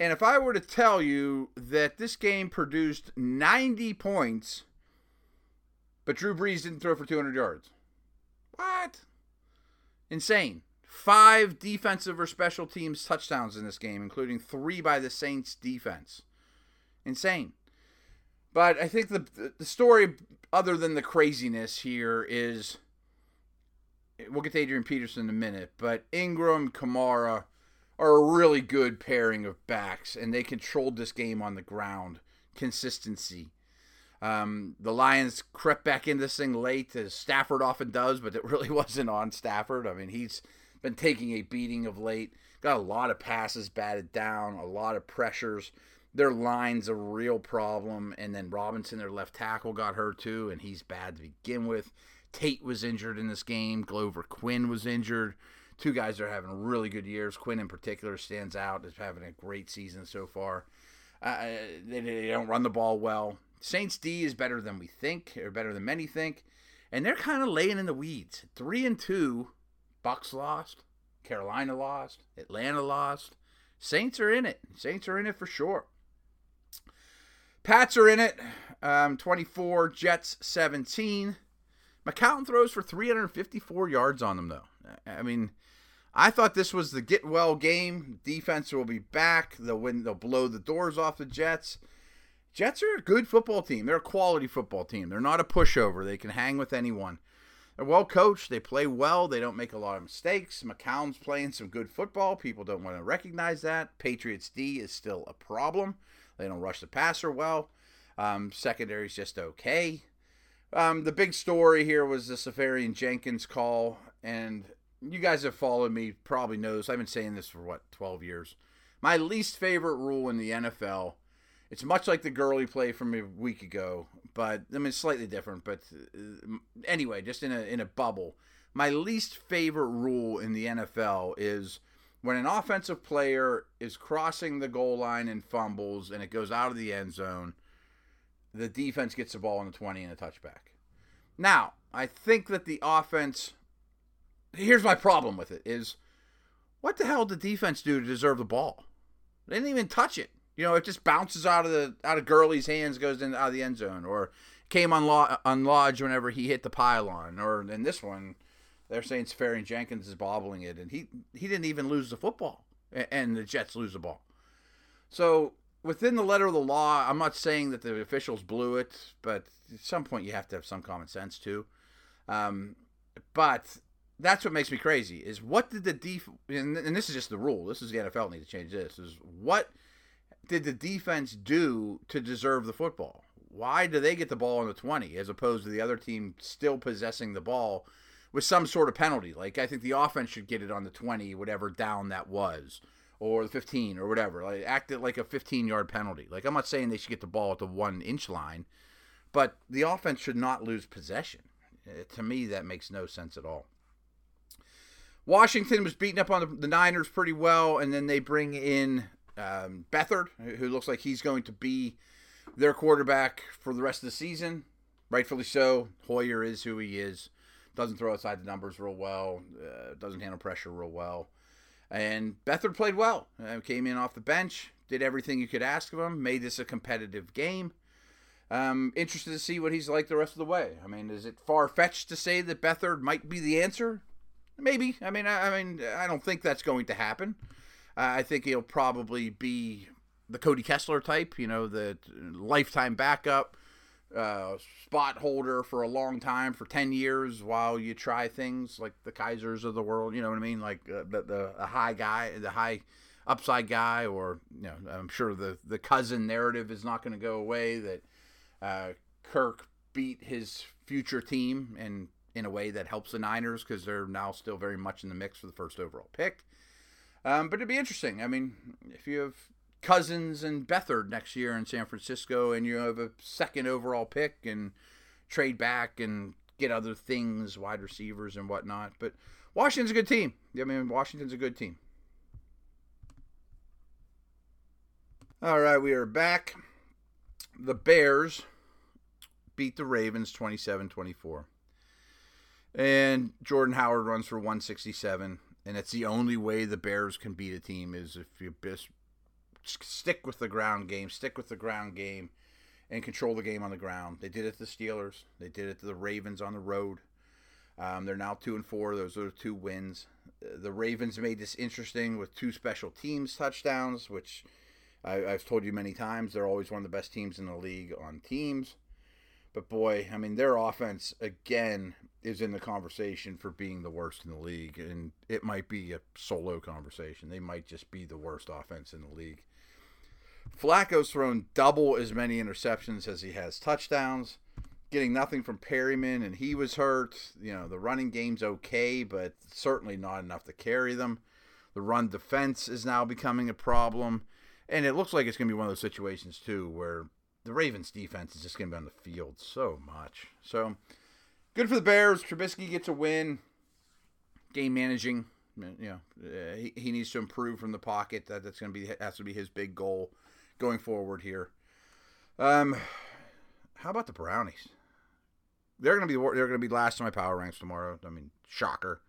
And 0.00 0.10
if 0.10 0.22
I 0.22 0.38
were 0.38 0.54
to 0.54 0.60
tell 0.60 1.02
you 1.02 1.50
that 1.54 1.98
this 1.98 2.16
game 2.16 2.48
produced 2.48 3.12
90 3.14 3.92
points, 3.92 4.62
but 6.06 6.16
Drew 6.16 6.34
Brees 6.34 6.62
didn't 6.62 6.80
throw 6.80 6.96
for 6.96 7.04
200 7.04 7.34
yards, 7.34 7.68
what? 8.52 9.00
Insane. 10.08 10.62
Five 10.82 11.58
defensive 11.58 12.18
or 12.18 12.26
special 12.26 12.66
teams 12.66 13.04
touchdowns 13.04 13.54
in 13.54 13.66
this 13.66 13.78
game, 13.78 14.02
including 14.02 14.38
three 14.38 14.80
by 14.80 14.98
the 14.98 15.10
Saints 15.10 15.54
defense. 15.54 16.22
Insane. 17.04 17.52
But 18.52 18.80
I 18.80 18.88
think 18.88 19.08
the 19.08 19.52
the 19.58 19.64
story, 19.64 20.14
other 20.52 20.76
than 20.76 20.94
the 20.94 21.02
craziness 21.02 21.78
here, 21.80 22.22
is 22.28 22.78
we'll 24.30 24.42
get 24.42 24.52
to 24.52 24.58
Adrian 24.58 24.84
Peterson 24.84 25.24
in 25.24 25.30
a 25.30 25.32
minute, 25.32 25.72
but 25.78 26.04
Ingram, 26.12 26.70
Kamara 26.70 27.44
are 27.98 28.16
a 28.16 28.32
really 28.32 28.60
good 28.60 29.00
pairing 29.00 29.46
of 29.46 29.64
backs, 29.66 30.16
and 30.16 30.32
they 30.32 30.42
controlled 30.42 30.96
this 30.96 31.12
game 31.12 31.42
on 31.42 31.54
the 31.54 31.62
ground. 31.62 32.20
Consistency. 32.54 33.52
Um, 34.20 34.76
the 34.78 34.92
Lions 34.92 35.42
crept 35.52 35.84
back 35.84 36.06
into 36.06 36.22
this 36.22 36.36
thing 36.36 36.52
late, 36.52 36.94
as 36.94 37.14
Stafford 37.14 37.62
often 37.62 37.90
does, 37.90 38.20
but 38.20 38.36
it 38.36 38.44
really 38.50 38.70
wasn't 38.70 39.10
on 39.10 39.32
Stafford. 39.32 39.86
I 39.86 39.94
mean, 39.94 40.08
he's 40.08 40.42
been 40.80 40.94
taking 40.94 41.32
a 41.32 41.42
beating 41.42 41.86
of 41.86 41.98
late. 41.98 42.32
Got 42.60 42.76
a 42.76 42.80
lot 42.80 43.10
of 43.10 43.18
passes 43.18 43.68
batted 43.68 44.12
down, 44.12 44.54
a 44.54 44.64
lot 44.64 44.96
of 44.96 45.06
pressures. 45.06 45.72
Their 46.14 46.32
line's 46.32 46.88
a 46.88 46.94
real 46.94 47.38
problem. 47.38 48.14
And 48.18 48.34
then 48.34 48.50
Robinson, 48.50 48.98
their 48.98 49.10
left 49.10 49.34
tackle, 49.34 49.72
got 49.72 49.94
hurt 49.94 50.18
too, 50.18 50.50
and 50.50 50.60
he's 50.60 50.82
bad 50.82 51.16
to 51.16 51.22
begin 51.22 51.66
with. 51.66 51.92
Tate 52.32 52.64
was 52.64 52.84
injured 52.84 53.18
in 53.18 53.28
this 53.28 53.42
game. 53.42 53.82
Glover 53.82 54.22
Quin 54.22 54.68
was 54.68 54.86
injured. 54.86 55.34
Two 55.78 55.92
guys 55.92 56.20
are 56.20 56.30
having 56.30 56.62
really 56.62 56.88
good 56.88 57.06
years. 57.06 57.36
Quin, 57.36 57.58
in 57.58 57.68
particular, 57.68 58.16
stands 58.16 58.54
out 58.54 58.84
as 58.84 58.96
having 58.96 59.24
a 59.24 59.32
great 59.32 59.68
season 59.68 60.06
so 60.06 60.26
far. 60.26 60.64
Uh, 61.20 61.46
they, 61.86 62.00
they 62.00 62.28
don't 62.28 62.48
run 62.48 62.62
the 62.62 62.70
ball 62.70 62.98
well. 62.98 63.38
Saints 63.60 63.96
D 63.96 64.24
is 64.24 64.34
better 64.34 64.60
than 64.60 64.78
we 64.78 64.86
think, 64.86 65.36
or 65.36 65.50
better 65.50 65.72
than 65.72 65.84
many 65.84 66.06
think, 66.06 66.44
and 66.90 67.06
they're 67.06 67.14
kind 67.14 67.42
of 67.42 67.48
laying 67.48 67.78
in 67.78 67.86
the 67.86 67.94
weeds. 67.94 68.44
Three 68.56 68.84
and 68.84 68.98
two, 68.98 69.48
Bucks 70.02 70.32
lost, 70.32 70.82
Carolina 71.22 71.76
lost, 71.76 72.24
Atlanta 72.36 72.82
lost. 72.82 73.36
Saints 73.78 74.18
are 74.18 74.32
in 74.32 74.46
it. 74.46 74.60
Saints 74.74 75.08
are 75.08 75.18
in 75.18 75.26
it 75.26 75.38
for 75.38 75.46
sure. 75.46 75.86
Pats 77.62 77.96
are 77.96 78.08
in 78.08 78.20
it. 78.20 78.38
Um, 78.82 79.16
24, 79.16 79.90
Jets 79.90 80.36
17. 80.40 81.36
McCown 82.06 82.46
throws 82.46 82.72
for 82.72 82.82
354 82.82 83.88
yards 83.88 84.22
on 84.22 84.36
them, 84.36 84.48
though. 84.48 84.64
I 85.06 85.22
mean, 85.22 85.50
I 86.14 86.30
thought 86.30 86.54
this 86.54 86.74
was 86.74 86.90
the 86.90 87.00
get 87.00 87.24
well 87.24 87.54
game. 87.54 88.20
Defense 88.24 88.72
will 88.72 88.84
be 88.84 88.98
back. 88.98 89.56
They'll 89.58 89.78
win. 89.78 90.02
They'll 90.02 90.14
blow 90.14 90.48
the 90.48 90.58
doors 90.58 90.98
off 90.98 91.16
the 91.16 91.24
Jets. 91.24 91.78
Jets 92.52 92.82
are 92.82 92.96
a 92.98 93.02
good 93.02 93.26
football 93.28 93.62
team. 93.62 93.86
They're 93.86 93.96
a 93.96 94.00
quality 94.00 94.46
football 94.46 94.84
team. 94.84 95.08
They're 95.08 95.20
not 95.20 95.40
a 95.40 95.44
pushover. 95.44 96.04
They 96.04 96.18
can 96.18 96.30
hang 96.30 96.58
with 96.58 96.72
anyone. 96.72 97.18
They're 97.76 97.86
well 97.86 98.04
coached. 98.04 98.50
They 98.50 98.60
play 98.60 98.86
well. 98.86 99.26
They 99.26 99.40
don't 99.40 99.56
make 99.56 99.72
a 99.72 99.78
lot 99.78 99.96
of 99.96 100.02
mistakes. 100.02 100.62
McCown's 100.62 101.16
playing 101.16 101.52
some 101.52 101.68
good 101.68 101.90
football. 101.90 102.36
People 102.36 102.64
don't 102.64 102.84
want 102.84 102.96
to 102.96 103.02
recognize 103.02 103.62
that. 103.62 103.96
Patriots 103.98 104.50
D 104.50 104.80
is 104.80 104.92
still 104.92 105.24
a 105.26 105.32
problem. 105.32 105.96
They 106.38 106.46
don't 106.46 106.60
rush 106.60 106.80
the 106.80 106.86
passer 106.86 107.30
well. 107.30 107.70
Um, 108.18 108.50
secondary's 108.52 109.14
just 109.14 109.38
okay. 109.38 110.02
Um, 110.72 111.04
the 111.04 111.12
big 111.12 111.34
story 111.34 111.84
here 111.84 112.04
was 112.04 112.28
the 112.28 112.36
Seferian 112.36 112.94
Jenkins 112.94 113.46
call, 113.46 113.98
and 114.22 114.64
you 115.00 115.18
guys 115.18 115.42
have 115.42 115.54
followed 115.54 115.92
me 115.92 116.12
probably 116.12 116.56
knows 116.56 116.88
I've 116.88 116.98
been 116.98 117.06
saying 117.06 117.34
this 117.34 117.48
for 117.48 117.62
what 117.62 117.90
12 117.92 118.22
years. 118.22 118.56
My 119.00 119.16
least 119.16 119.56
favorite 119.58 119.96
rule 119.96 120.28
in 120.28 120.38
the 120.38 120.50
NFL 120.50 121.14
it's 121.72 121.82
much 121.82 122.06
like 122.06 122.20
the 122.20 122.30
Gurley 122.30 122.66
play 122.66 122.92
from 122.92 123.14
a 123.14 123.22
week 123.22 123.62
ago, 123.62 124.06
but 124.34 124.60
I 124.74 124.78
mean 124.78 124.92
slightly 124.92 125.26
different. 125.26 125.64
But 125.64 125.80
uh, 126.14 126.58
anyway, 126.84 127.22
just 127.22 127.42
in 127.42 127.50
a 127.50 127.60
in 127.62 127.80
a 127.80 127.86
bubble. 127.86 128.36
My 128.74 128.90
least 128.90 129.36
favorite 129.36 129.88
rule 129.88 130.38
in 130.38 130.52
the 130.52 130.66
NFL 130.66 131.34
is 131.38 131.80
when 132.22 132.36
an 132.36 132.46
offensive 132.46 133.02
player 133.02 133.64
is 133.78 133.96
crossing 133.96 134.58
the 134.58 134.68
goal 134.68 134.96
line 134.96 135.28
and 135.28 135.44
fumbles 135.44 136.10
and 136.10 136.22
it 136.22 136.30
goes 136.30 136.50
out 136.50 136.70
of 136.70 136.76
the 136.76 136.92
end 136.92 137.12
zone, 137.12 137.54
the 138.54 138.68
defense 138.68 139.14
gets 139.14 139.32
the 139.32 139.38
ball 139.38 139.58
on 139.58 139.66
the 139.66 139.72
20 139.72 140.02
and 140.02 140.12
a 140.12 140.16
touchback. 140.16 140.70
Now, 141.36 141.74
I 141.92 142.06
think 142.06 142.46
that 142.48 142.64
the 142.64 142.78
offense 142.82 143.52
here's 144.54 144.82
my 144.82 144.94
problem 144.94 145.36
with 145.36 145.50
it 145.50 145.62
is 145.64 145.96
what 146.80 146.96
the 146.96 147.06
hell 147.06 147.24
did 147.24 147.40
defense 147.40 147.82
do 147.82 148.00
to 148.00 148.06
deserve 148.06 148.38
the 148.38 148.44
ball? 148.44 148.84
They 149.46 149.56
didn't 149.56 149.70
even 149.70 149.88
touch 149.88 150.18
it. 150.18 150.30
You 150.56 150.64
know, 150.64 150.74
it 150.74 150.84
just 150.84 151.04
bounces 151.04 151.46
out 151.46 151.64
of 151.64 151.72
the 151.72 151.94
out 152.04 152.18
of 152.18 152.26
Gurley's 152.26 152.66
hands, 152.66 152.98
goes 152.98 153.22
in 153.22 153.34
out 153.34 153.48
of 153.48 153.54
the 153.54 153.62
end 153.62 153.78
zone, 153.78 154.04
or 154.04 154.30
came 154.68 154.92
on, 154.92 155.36
on 155.44 155.64
Lodge 155.64 156.02
whenever 156.02 156.30
he 156.30 156.48
hit 156.48 156.62
the 156.62 156.70
pylon, 156.70 157.38
or 157.38 157.62
in 157.62 157.82
this 157.82 158.02
one, 158.02 158.34
they're 158.92 159.02
saying 159.02 159.24
Seferian 159.24 159.64
Jenkins 159.64 160.06
is 160.06 160.14
bobbling 160.14 160.62
it, 160.62 160.78
and 160.78 160.90
he 160.90 161.08
he 161.34 161.48
didn't 161.48 161.64
even 161.64 161.88
lose 161.88 162.10
the 162.10 162.16
football, 162.16 162.66
and 162.92 163.34
the 163.34 163.42
Jets 163.42 163.74
lose 163.74 163.94
the 163.94 163.98
ball. 163.98 164.20
So 165.08 165.54
within 165.82 166.14
the 166.14 166.22
letter 166.22 166.46
of 166.46 166.52
the 166.52 166.60
law, 166.60 167.08
I'm 167.08 167.16
not 167.16 167.34
saying 167.34 167.70
that 167.70 167.80
the 167.80 168.00
officials 168.00 168.42
blew 168.42 168.76
it, 168.76 169.14
but 169.22 169.46
at 169.72 169.80
some 169.80 170.04
point 170.04 170.26
you 170.26 170.32
have 170.32 170.46
to 170.48 170.56
have 170.56 170.66
some 170.66 170.82
common 170.82 171.08
sense 171.08 171.38
too. 171.38 171.64
Um, 172.28 172.76
but 173.32 173.78
that's 174.20 174.44
what 174.44 174.52
makes 174.52 174.70
me 174.70 174.76
crazy 174.76 175.16
is 175.16 175.42
what 175.42 175.70
did 175.70 175.84
the 175.84 175.94
def 175.94 176.28
and, 176.48 176.76
and 176.76 176.94
this 176.94 177.08
is 177.08 177.14
just 177.14 177.30
the 177.30 177.38
rule. 177.38 177.64
This 177.64 177.80
is 177.80 177.90
the 177.90 177.98
NFL 177.98 178.30
need 178.30 178.40
to 178.40 178.46
change 178.46 178.72
this. 178.72 178.98
Is 178.98 179.16
what 179.22 179.70
did 180.48 180.64
the 180.64 180.72
defense 180.72 181.32
do 181.32 181.98
to 182.08 182.20
deserve 182.20 182.66
the 182.66 182.74
football? 182.74 183.24
Why 183.48 183.86
do 183.86 184.00
they 184.00 184.14
get 184.16 184.28
the 184.28 184.36
ball 184.36 184.58
on 184.58 184.66
the 184.66 184.74
20 184.74 185.16
as 185.16 185.30
opposed 185.30 185.64
to 185.64 185.70
the 185.70 185.80
other 185.80 185.96
team 185.96 186.34
still 186.38 186.76
possessing 186.76 187.32
the 187.32 187.40
ball 187.40 187.86
with 188.32 188.44
some 188.44 188.66
sort 188.66 188.88
of 188.88 188.94
penalty? 188.94 189.34
Like, 189.34 189.58
I 189.58 189.66
think 189.66 189.82
the 189.82 189.92
offense 189.92 190.30
should 190.30 190.46
get 190.46 190.62
it 190.62 190.70
on 190.70 190.84
the 190.84 190.90
20, 190.90 191.34
whatever 191.34 191.70
down 191.70 192.08
that 192.08 192.28
was, 192.28 192.80
or 193.20 193.44
the 193.44 193.50
15 193.50 193.98
or 193.98 194.08
whatever. 194.08 194.42
Like, 194.42 194.64
act 194.66 194.90
it 194.90 195.00
like 195.00 195.18
a 195.18 195.24
15 195.24 195.66
yard 195.66 195.88
penalty. 195.88 196.26
Like, 196.30 196.44
I'm 196.44 196.54
not 196.54 196.66
saying 196.66 196.90
they 196.90 196.96
should 196.96 197.10
get 197.10 197.20
the 197.20 197.26
ball 197.26 197.52
at 197.52 197.58
the 197.58 197.66
one 197.66 198.00
inch 198.02 198.28
line, 198.28 198.64
but 199.32 199.56
the 199.68 199.82
offense 199.82 200.20
should 200.20 200.36
not 200.36 200.64
lose 200.64 200.86
possession. 200.86 201.42
Uh, 201.86 202.04
to 202.14 202.22
me, 202.22 202.46
that 202.46 202.64
makes 202.64 202.90
no 202.90 203.06
sense 203.06 203.36
at 203.36 203.44
all. 203.44 203.66
Washington 205.24 205.84
was 205.84 205.94
beating 205.94 206.18
up 206.18 206.30
on 206.30 206.40
the, 206.40 206.46
the 206.46 206.68
Niners 206.68 207.08
pretty 207.08 207.32
well, 207.32 207.78
and 207.78 207.92
then 207.92 208.06
they 208.06 208.18
bring 208.18 208.54
in 208.54 209.04
um, 209.36 209.86
Beathard, 209.92 210.26
who 210.58 210.68
looks 210.68 210.88
like 210.88 211.00
he's 211.00 211.22
going 211.22 211.42
to 211.44 211.52
be 211.52 211.94
their 212.56 212.74
quarterback 212.74 213.42
for 213.58 213.72
the 213.72 213.82
rest 213.82 214.02
of 214.02 214.06
the 214.06 214.12
season. 214.12 214.64
Rightfully 215.10 215.44
so. 215.44 215.88
Hoyer 216.06 216.42
is 216.42 216.64
who 216.64 216.78
he 216.78 216.98
is. 216.98 217.30
Doesn't 217.74 217.96
throw 217.96 218.12
outside 218.12 218.40
the 218.40 218.46
numbers 218.46 218.78
real 218.78 218.94
well. 218.94 219.42
Uh, 219.60 219.94
doesn't 219.98 220.20
handle 220.20 220.38
pressure 220.38 220.70
real 220.70 220.90
well. 220.90 221.28
And 221.90 222.36
Beathard 222.44 222.76
played 222.76 222.94
well. 222.94 223.28
Uh, 223.42 223.60
came 223.60 223.86
in 223.86 223.96
off 223.96 224.14
the 224.14 224.20
bench. 224.20 224.72
Did 224.88 225.02
everything 225.02 225.40
you 225.40 225.48
could 225.48 225.62
ask 225.62 225.92
of 225.92 225.98
him. 225.98 226.22
Made 226.22 226.42
this 226.42 226.58
a 226.58 226.64
competitive 226.64 227.32
game. 227.34 227.72
Um, 228.50 228.92
interested 228.94 229.30
to 229.30 229.38
see 229.38 229.58
what 229.58 229.72
he's 229.72 229.88
like 229.88 230.08
the 230.08 230.16
rest 230.16 230.32
of 230.32 230.38
the 230.38 230.44
way. 230.44 230.72
I 230.84 230.86
mean, 230.86 231.10
is 231.10 231.24
it 231.24 231.40
far 231.40 231.68
fetched 231.68 232.10
to 232.10 232.16
say 232.16 232.42
that 232.42 232.60
Beathard 232.60 233.00
might 233.00 233.28
be 233.28 233.40
the 233.40 233.62
answer? 233.62 234.02
Maybe. 234.58 234.96
I 235.00 235.10
mean, 235.10 235.26
I, 235.26 235.48
I 235.48 235.62
mean, 235.62 235.80
I 235.96 236.06
don't 236.06 236.22
think 236.22 236.42
that's 236.42 236.62
going 236.62 236.84
to 236.86 236.94
happen. 236.94 237.34
Uh, 237.96 238.00
I 238.16 238.22
think 238.22 238.44
he'll 238.44 238.60
probably 238.60 239.30
be 239.30 239.88
the 240.28 240.38
Cody 240.38 240.62
Kessler 240.62 241.00
type, 241.00 241.38
you 241.38 241.46
know, 241.46 241.66
the 241.66 241.96
lifetime 242.14 242.94
backup, 242.94 243.56
uh, 244.16 244.56
spot 244.84 245.18
holder 245.18 245.62
for 245.62 245.82
a 245.82 245.88
long 245.88 246.20
time, 246.20 246.52
for 246.52 246.64
10 246.64 246.92
years, 246.92 247.42
while 247.42 247.78
you 247.78 247.94
try 247.94 248.28
things 248.28 248.78
like 248.78 248.92
the 249.04 249.12
Kizers 249.12 249.64
of 249.64 249.74
the 249.74 249.82
world, 249.82 250.14
you 250.14 250.22
know 250.22 250.30
what 250.30 250.36
I 250.36 250.40
mean? 250.40 250.60
Like 250.60 250.80
uh, 250.88 251.04
the, 251.08 251.52
the 251.58 251.66
high 251.66 251.92
guy, 251.92 252.38
the 252.38 252.50
high 252.50 252.80
upside 253.26 253.68
guy, 253.68 254.06
or 254.06 254.40
you 254.56 254.64
know, 254.64 254.74
I'm 254.90 255.08
sure 255.08 255.34
the 255.34 255.58
the 255.66 255.78
cousin 255.78 256.26
narrative 256.26 256.70
is 256.70 256.84
not 256.84 257.02
going 257.02 257.12
to 257.12 257.18
go 257.18 257.36
away. 257.36 257.78
That 257.78 258.02
uh, 258.60 258.88
Kirk 259.22 259.68
beat 259.92 260.18
his 260.22 260.64
future 260.86 261.20
team 261.20 261.76
and 261.78 262.08
in 262.34 262.44
a 262.44 262.50
way 262.50 262.70
that 262.70 262.86
helps 262.86 263.12
the 263.12 263.18
Niners 263.18 263.62
because 263.62 263.84
they're 263.84 264.06
now 264.06 264.32
still 264.32 264.56
very 264.56 264.76
much 264.76 265.02
in 265.02 265.08
the 265.08 265.14
mix 265.14 265.38
for 265.38 265.46
the 265.46 265.52
first 265.52 265.78
overall 265.78 266.08
pick. 266.16 266.44
Um, 267.24 267.48
but 267.48 267.58
it'd 267.58 267.68
be 267.68 267.78
interesting. 267.78 268.22
I 268.22 268.26
mean, 268.26 268.56
if 268.92 269.06
you 269.06 269.20
have 269.20 269.36
Cousins 269.82 270.44
and 270.44 270.66
Beathard 270.66 271.08
next 271.08 271.34
year 271.34 271.56
in 271.56 271.66
San 271.66 271.86
Francisco, 271.86 272.52
and 272.52 272.64
you 272.64 272.76
have 272.76 272.98
a 272.98 273.10
second 273.18 273.66
overall 273.66 274.06
pick 274.06 274.36
and 274.44 274.70
trade 275.28 275.58
back 275.58 275.98
and 275.98 276.34
get 276.58 276.70
other 276.70 276.94
things, 276.94 277.58
wide 277.58 277.82
receivers 277.82 278.36
and 278.36 278.48
whatnot. 278.48 278.92
But 279.00 279.12
Washington's 279.54 279.90
a 279.90 279.94
good 279.94 280.06
team. 280.06 280.34
I 280.58 280.64
mean, 280.64 280.88
Washington's 280.88 281.32
a 281.32 281.36
good 281.36 281.56
team. 281.56 281.76
All 285.42 285.60
right, 285.60 285.78
we 285.78 285.92
are 285.92 286.06
back. 286.06 286.54
The 287.58 287.74
Bears 287.74 288.42
beat 289.56 289.76
the 289.76 289.84
Ravens 289.84 290.30
27 290.30 290.88
24. 290.88 291.46
And 292.74 293.32
Jordan 293.42 293.74
Howard 293.74 294.06
runs 294.06 294.26
for 294.26 294.38
167. 294.38 295.40
And 295.66 295.76
it's 295.76 295.90
the 295.90 296.06
only 296.06 296.36
way 296.36 296.64
the 296.64 296.76
Bears 296.76 297.16
can 297.16 297.34
beat 297.34 297.54
a 297.54 297.60
team 297.60 297.94
is 297.94 298.16
if 298.16 298.40
you 298.40 298.54
stick 299.62 300.26
with 300.26 300.38
the 300.38 300.48
ground 300.48 300.88
game, 300.88 301.10
stick 301.10 301.36
with 301.36 301.48
the 301.48 301.56
ground 301.56 301.94
game, 301.94 302.30
and 302.90 303.02
control 303.02 303.34
the 303.34 303.42
game 303.42 303.62
on 303.62 303.70
the 303.70 303.76
ground. 303.76 304.18
They 304.20 304.28
did 304.28 304.44
it 304.44 304.52
to 304.52 304.58
the 304.60 304.64
Steelers. 304.64 305.24
They 305.40 305.48
did 305.48 305.68
it 305.68 305.80
to 305.80 305.86
the 305.86 305.94
Ravens 305.94 306.42
on 306.42 306.52
the 306.52 306.60
road. 306.60 306.98
Um, 307.78 308.04
they're 308.04 308.16
now 308.16 308.34
two 308.34 308.54
and 308.54 308.66
four. 308.66 308.96
Those 308.96 309.16
are 309.16 309.30
two 309.30 309.54
wins. 309.54 310.06
The 310.40 310.72
Ravens 310.72 311.18
made 311.18 311.38
this 311.38 311.54
interesting 311.54 312.18
with 312.18 312.34
two 312.34 312.52
special 312.52 312.90
teams 312.90 313.36
touchdowns, 313.36 314.10
which 314.10 314.44
I, 315.04 315.14
have 315.14 315.46
told 315.46 315.64
you 315.64 315.72
many 315.72 315.94
times. 315.94 316.32
They're 316.32 316.46
always 316.46 316.70
one 316.70 316.84
of 316.84 316.90
the 316.90 316.96
best 316.96 317.12
teams 317.12 317.38
in 317.38 317.46
the 317.46 317.56
league 317.56 317.94
on 318.00 318.20
teams. 318.20 318.76
But 319.54 319.68
boy, 319.68 320.08
I 320.12 320.16
mean, 320.16 320.36
their 320.36 320.56
offense 320.56 321.14
again 321.20 321.94
is 322.22 322.40
in 322.40 322.52
the 322.52 322.60
conversation 322.60 323.36
for 323.36 323.50
being 323.50 323.82
the 323.82 323.90
worst 323.90 324.24
in 324.24 324.30
the 324.30 324.36
league, 324.36 324.78
and 324.78 325.12
it 325.28 325.42
might 325.42 325.68
be 325.68 325.92
a 325.92 326.00
solo 326.16 326.60
conversation. 326.60 327.28
They 327.28 327.40
might 327.40 327.66
just 327.66 327.90
be 327.90 328.04
the 328.04 328.16
worst 328.16 328.48
offense 328.50 328.92
in 328.92 329.02
the 329.02 329.14
league. 329.14 329.42
Flacco's 330.58 331.10
thrown 331.10 331.46
double 331.54 331.96
as 331.96 332.12
many 332.12 332.42
interceptions 332.42 333.08
as 333.08 333.22
he 333.22 333.32
has 333.32 333.58
touchdowns, 333.58 334.38
getting 334.90 335.12
nothing 335.12 335.42
from 335.42 335.58
Perriman, 335.58 336.24
and 336.24 336.36
he 336.36 336.54
was 336.54 336.76
hurt. 336.76 337.32
You 337.40 337.52
know, 337.52 337.68
the 337.68 337.78
running 337.78 338.10
game's 338.10 338.42
okay, 338.42 339.02
but 339.02 339.34
certainly 339.50 339.96
not 339.96 340.20
enough 340.20 340.44
to 340.44 340.52
carry 340.52 340.94
them. 340.94 341.18
The 341.74 341.80
run 341.80 342.08
defense 342.08 342.68
is 342.68 342.84
now 342.84 343.04
becoming 343.04 343.48
a 343.48 343.54
problem, 343.54 344.22
and 344.68 344.84
it 344.84 344.94
looks 344.94 345.12
like 345.12 345.26
it's 345.26 345.36
going 345.36 345.48
to 345.48 345.54
be 345.54 345.58
one 345.58 345.66
of 345.66 345.70
those 345.70 345.80
situations, 345.80 346.38
too, 346.38 346.68
where 346.68 347.06
the 347.44 347.52
Ravens 347.52 347.90
defense 347.90 348.36
is 348.36 348.42
just 348.42 348.58
going 348.58 348.70
to 348.70 348.76
be 348.76 348.78
on 348.78 348.84
the 348.84 349.10
field 349.10 349.34
so 349.38 349.80
much. 349.84 350.28
So 350.42 350.76
good 351.54 351.68
for 351.68 351.74
the 351.74 351.80
Bears. 351.80 352.22
Trubisky 352.22 352.70
gets 352.70 352.88
a 352.88 352.92
win. 352.92 353.38
Game 354.52 354.74
managing, 354.74 355.24
you 355.56 355.74
know, 355.80 356.00
uh, 356.22 356.56
he, 356.56 356.72
he 356.76 356.92
needs 356.92 357.10
to 357.12 357.18
improve 357.18 357.58
from 357.58 357.72
the 357.72 357.78
pocket. 357.78 358.26
That 358.26 358.44
that's 358.44 358.60
going 358.60 358.72
to 358.72 358.78
be 358.78 358.90
has 359.00 359.16
to 359.16 359.24
be 359.24 359.32
his 359.32 359.48
big 359.48 359.74
goal 359.74 360.10
going 360.58 360.78
forward 360.78 361.22
here. 361.22 361.50
Um, 362.38 362.76
how 363.74 363.90
about 363.90 364.06
the 364.06 364.12
Brownies? 364.12 364.68
They're 365.78 365.98
to 365.98 366.06
be 366.06 366.14
they're 366.14 366.46
to 366.46 366.58
be 366.58 366.68
last 366.68 367.00
in 367.00 367.04
my 367.04 367.10
power 367.10 367.36
ranks 367.36 367.58
tomorrow. 367.58 367.98
I 368.06 368.10
mean, 368.10 368.30
shocker. 368.48 369.00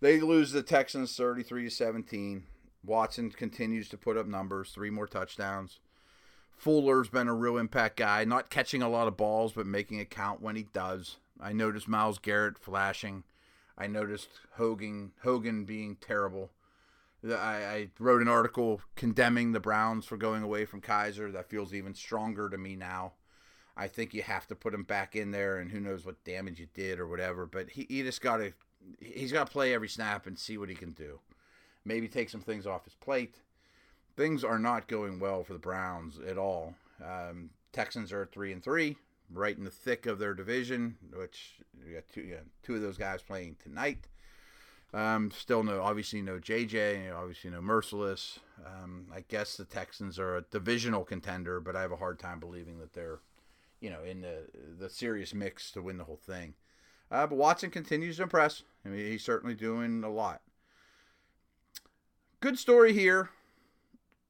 They 0.00 0.20
lose 0.20 0.52
the 0.52 0.62
Texans 0.62 1.16
33 1.16 1.64
to 1.64 1.70
17. 1.70 2.44
Watson 2.84 3.30
continues 3.30 3.88
to 3.88 3.96
put 3.96 4.16
up 4.16 4.26
numbers, 4.26 4.70
three 4.70 4.90
more 4.90 5.06
touchdowns. 5.06 5.78
Fuller's 6.56 7.08
been 7.08 7.28
a 7.28 7.34
real 7.34 7.56
impact 7.56 7.96
guy, 7.96 8.24
not 8.24 8.50
catching 8.50 8.82
a 8.82 8.88
lot 8.88 9.08
of 9.08 9.16
balls, 9.16 9.52
but 9.52 9.66
making 9.66 9.98
it 9.98 10.10
count 10.10 10.42
when 10.42 10.56
he 10.56 10.64
does. 10.72 11.16
I 11.40 11.52
noticed 11.52 11.88
Myles 11.88 12.18
Garrett 12.18 12.58
flashing. 12.58 13.24
I 13.76 13.86
noticed 13.86 14.28
Hogan 14.52 15.12
Hogan 15.22 15.64
being 15.64 15.96
terrible. 15.96 16.50
I, 17.26 17.36
I, 17.36 17.88
wrote 17.98 18.20
an 18.20 18.28
article 18.28 18.80
condemning 18.96 19.52
the 19.52 19.60
Browns 19.60 20.04
for 20.04 20.16
going 20.16 20.42
away 20.42 20.64
from 20.64 20.80
Kizer. 20.80 21.32
That 21.32 21.48
feels 21.48 21.72
even 21.72 21.94
stronger 21.94 22.50
to 22.50 22.58
me 22.58 22.76
now. 22.76 23.12
I 23.76 23.88
think 23.88 24.14
you 24.14 24.22
have 24.22 24.46
to 24.48 24.54
put 24.54 24.74
him 24.74 24.84
back 24.84 25.16
in 25.16 25.30
there, 25.30 25.58
and 25.58 25.70
who 25.70 25.80
knows 25.80 26.04
what 26.04 26.22
damage 26.24 26.60
you 26.60 26.66
did 26.74 27.00
or 27.00 27.08
whatever. 27.08 27.46
But 27.46 27.70
he, 27.70 27.86
he 27.88 28.02
just 28.02 28.20
got 28.20 28.38
to 28.38 28.52
he's 29.00 29.32
got 29.32 29.46
to 29.46 29.52
play 29.52 29.72
every 29.72 29.88
snap 29.88 30.26
and 30.26 30.38
see 30.38 30.58
what 30.58 30.68
he 30.68 30.74
can 30.74 30.92
do. 30.92 31.20
Maybe 31.84 32.08
take 32.08 32.30
some 32.30 32.40
things 32.40 32.66
off 32.66 32.84
his 32.84 32.94
plate 32.94 33.40
things 34.16 34.44
are 34.44 34.58
not 34.58 34.88
going 34.88 35.18
well 35.18 35.44
for 35.44 35.52
the 35.52 35.58
Browns 35.58 36.18
at 36.26 36.38
all. 36.38 36.74
Um, 37.04 37.50
Texans 37.72 38.12
are 38.12 38.26
three 38.26 38.52
and 38.52 38.62
three, 38.62 38.96
right 39.32 39.56
in 39.56 39.64
the 39.64 39.70
thick 39.70 40.06
of 40.06 40.18
their 40.18 40.34
division, 40.34 40.96
which 41.12 41.56
we 41.84 41.94
got 41.94 42.04
two, 42.12 42.22
yeah, 42.22 42.36
two 42.62 42.76
of 42.76 42.82
those 42.82 42.98
guys 42.98 43.22
playing 43.22 43.56
tonight. 43.62 44.06
Um, 44.94 45.32
still 45.32 45.64
no, 45.64 45.82
obviously 45.82 46.22
no 46.22 46.38
JJ, 46.38 47.12
obviously 47.12 47.50
no 47.50 47.60
Mercilus. 47.60 48.38
Um, 48.64 49.06
I 49.12 49.24
guess 49.26 49.56
the 49.56 49.64
Texans 49.64 50.20
are 50.20 50.36
a 50.36 50.44
divisional 50.52 51.04
contender, 51.04 51.60
but 51.60 51.74
I 51.74 51.80
have 51.82 51.90
a 51.90 51.96
hard 51.96 52.20
time 52.20 52.38
believing 52.38 52.78
that 52.78 52.92
they're, 52.92 53.18
you 53.80 53.90
know, 53.90 54.04
in 54.04 54.20
the 54.20 54.44
the 54.78 54.88
serious 54.88 55.34
mix 55.34 55.72
to 55.72 55.82
win 55.82 55.98
the 55.98 56.04
whole 56.04 56.20
thing. 56.24 56.54
Uh, 57.10 57.26
but 57.26 57.36
Watson 57.36 57.70
continues 57.70 58.18
to 58.18 58.22
impress. 58.22 58.62
I 58.84 58.88
mean, 58.88 59.04
he's 59.04 59.24
certainly 59.24 59.56
doing 59.56 60.04
a 60.04 60.10
lot. 60.10 60.42
Good 62.40 62.58
story 62.58 62.92
here. 62.92 63.30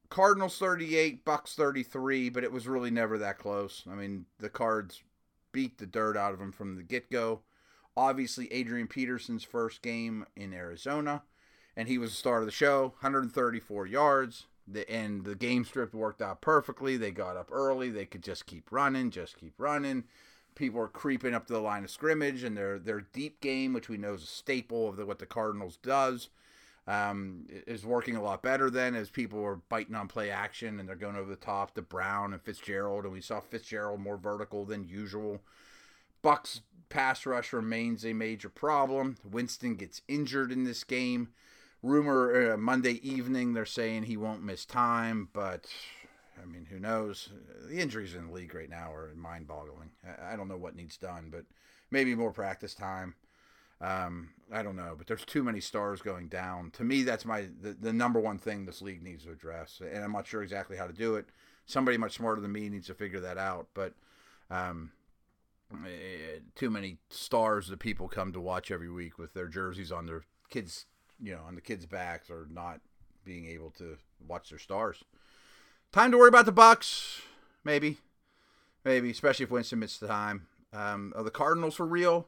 Cardinals 0.09 0.57
38, 0.57 1.25
Bucks 1.25 1.53
33, 1.55 2.29
but 2.29 2.43
it 2.43 2.51
was 2.51 2.67
really 2.67 2.91
never 2.91 3.17
that 3.17 3.37
close. 3.37 3.83
I 3.89 3.95
mean, 3.95 4.25
the 4.39 4.49
Cards 4.49 5.03
beat 5.51 5.77
the 5.77 5.85
dirt 5.85 6.17
out 6.17 6.33
of 6.33 6.39
them 6.39 6.51
from 6.51 6.75
the 6.75 6.83
get 6.83 7.11
go. 7.11 7.41
Obviously, 7.97 8.51
Adrian 8.51 8.87
Peterson's 8.87 9.43
first 9.43 9.81
game 9.81 10.25
in 10.35 10.53
Arizona, 10.53 11.23
and 11.75 11.87
he 11.87 11.97
was 11.97 12.11
the 12.11 12.17
star 12.17 12.39
of 12.39 12.45
the 12.45 12.51
show 12.51 12.93
134 12.99 13.87
yards. 13.87 14.47
The, 14.67 14.89
and 14.89 15.23
the 15.23 15.35
game 15.35 15.63
script 15.63 15.93
worked 15.93 16.21
out 16.21 16.41
perfectly. 16.41 16.97
They 16.97 17.11
got 17.11 17.37
up 17.37 17.49
early. 17.51 17.89
They 17.89 18.05
could 18.05 18.23
just 18.23 18.47
keep 18.47 18.71
running, 18.71 19.11
just 19.11 19.37
keep 19.37 19.53
running. 19.59 20.05
People 20.55 20.81
are 20.81 20.87
creeping 20.87 21.35
up 21.35 21.45
to 21.47 21.53
the 21.53 21.59
line 21.59 21.83
of 21.83 21.91
scrimmage, 21.91 22.43
and 22.43 22.57
their 22.57 22.79
their 22.79 23.01
deep 23.01 23.41
game, 23.41 23.73
which 23.73 23.89
we 23.89 23.97
know 23.97 24.13
is 24.13 24.23
a 24.23 24.27
staple 24.27 24.89
of 24.89 24.97
the, 24.97 25.05
what 25.05 25.19
the 25.19 25.25
Cardinals 25.25 25.77
does, 25.83 26.29
um, 26.87 27.45
is 27.67 27.85
working 27.85 28.15
a 28.15 28.21
lot 28.21 28.43
better 28.43 28.69
then 28.69 28.95
as 28.95 29.09
people 29.09 29.41
were 29.41 29.57
biting 29.69 29.95
on 29.95 30.07
play 30.07 30.29
action 30.29 30.79
and 30.79 30.87
they're 30.87 30.95
going 30.95 31.15
over 31.15 31.29
the 31.29 31.35
top 31.35 31.73
to 31.75 31.81
Brown 31.81 32.33
and 32.33 32.41
Fitzgerald, 32.41 33.05
and 33.05 33.13
we 33.13 33.21
saw 33.21 33.39
Fitzgerald 33.39 33.99
more 33.99 34.17
vertical 34.17 34.65
than 34.65 34.87
usual. 34.87 35.41
Bucks 36.21 36.61
pass 36.89 37.25
rush 37.25 37.53
remains 37.53 38.05
a 38.05 38.13
major 38.13 38.49
problem. 38.49 39.17
Winston 39.29 39.75
gets 39.75 40.01
injured 40.07 40.51
in 40.51 40.63
this 40.63 40.83
game. 40.83 41.29
Rumor 41.83 42.53
uh, 42.53 42.57
Monday 42.57 42.99
evening 43.07 43.53
they're 43.53 43.65
saying 43.65 44.03
he 44.03 44.17
won't 44.17 44.43
miss 44.43 44.65
time, 44.65 45.29
but 45.33 45.67
I 46.41 46.45
mean, 46.45 46.65
who 46.69 46.79
knows? 46.79 47.29
The 47.67 47.79
injuries 47.79 48.15
in 48.15 48.27
the 48.27 48.33
league 48.33 48.53
right 48.53 48.69
now 48.69 48.91
are 48.91 49.13
mind-boggling. 49.15 49.91
I 50.21 50.35
don't 50.35 50.47
know 50.47 50.57
what 50.57 50.75
needs 50.75 50.97
done, 50.97 51.29
but 51.31 51.45
maybe 51.91 52.15
more 52.15 52.31
practice 52.31 52.73
time. 52.73 53.15
Um, 53.81 54.29
I 54.51 54.63
don't 54.63 54.75
know, 54.75 54.95
but 54.97 55.07
there's 55.07 55.25
too 55.25 55.43
many 55.43 55.59
stars 55.59 56.01
going 56.01 56.27
down. 56.27 56.71
To 56.71 56.83
me, 56.83 57.03
that's 57.03 57.25
my 57.25 57.47
the, 57.61 57.73
the 57.73 57.93
number 57.93 58.19
one 58.19 58.37
thing 58.37 58.65
this 58.65 58.81
league 58.81 59.03
needs 59.03 59.25
to 59.25 59.31
address, 59.31 59.81
and 59.81 60.03
I'm 60.03 60.13
not 60.13 60.27
sure 60.27 60.43
exactly 60.43 60.77
how 60.77 60.87
to 60.87 60.93
do 60.93 61.15
it. 61.15 61.25
Somebody 61.65 61.97
much 61.97 62.13
smarter 62.13 62.41
than 62.41 62.51
me 62.51 62.69
needs 62.69 62.87
to 62.87 62.93
figure 62.93 63.19
that 63.19 63.37
out. 63.37 63.67
But 63.73 63.93
um, 64.49 64.91
too 66.55 66.69
many 66.69 66.97
stars 67.09 67.67
that 67.67 67.79
people 67.79 68.07
come 68.07 68.31
to 68.31 68.39
watch 68.39 68.71
every 68.71 68.89
week 68.89 69.17
with 69.17 69.33
their 69.33 69.47
jerseys 69.47 69.91
on 69.91 70.05
their 70.05 70.23
kids, 70.49 70.85
you 71.21 71.33
know, 71.33 71.41
on 71.47 71.55
the 71.55 71.61
kids' 71.61 71.85
backs, 71.85 72.29
are 72.29 72.47
not 72.51 72.81
being 73.23 73.45
able 73.47 73.71
to 73.71 73.97
watch 74.27 74.49
their 74.49 74.59
stars. 74.59 75.03
Time 75.91 76.11
to 76.11 76.17
worry 76.17 76.27
about 76.27 76.45
the 76.45 76.51
Bucks, 76.51 77.21
maybe, 77.63 77.97
maybe, 78.83 79.09
especially 79.09 79.43
if 79.43 79.51
Winston 79.51 79.79
misses 79.79 79.99
the 79.99 80.07
time. 80.07 80.47
Um, 80.71 81.13
are 81.15 81.23
the 81.23 81.31
Cardinals 81.31 81.75
for 81.75 81.85
real? 81.85 82.27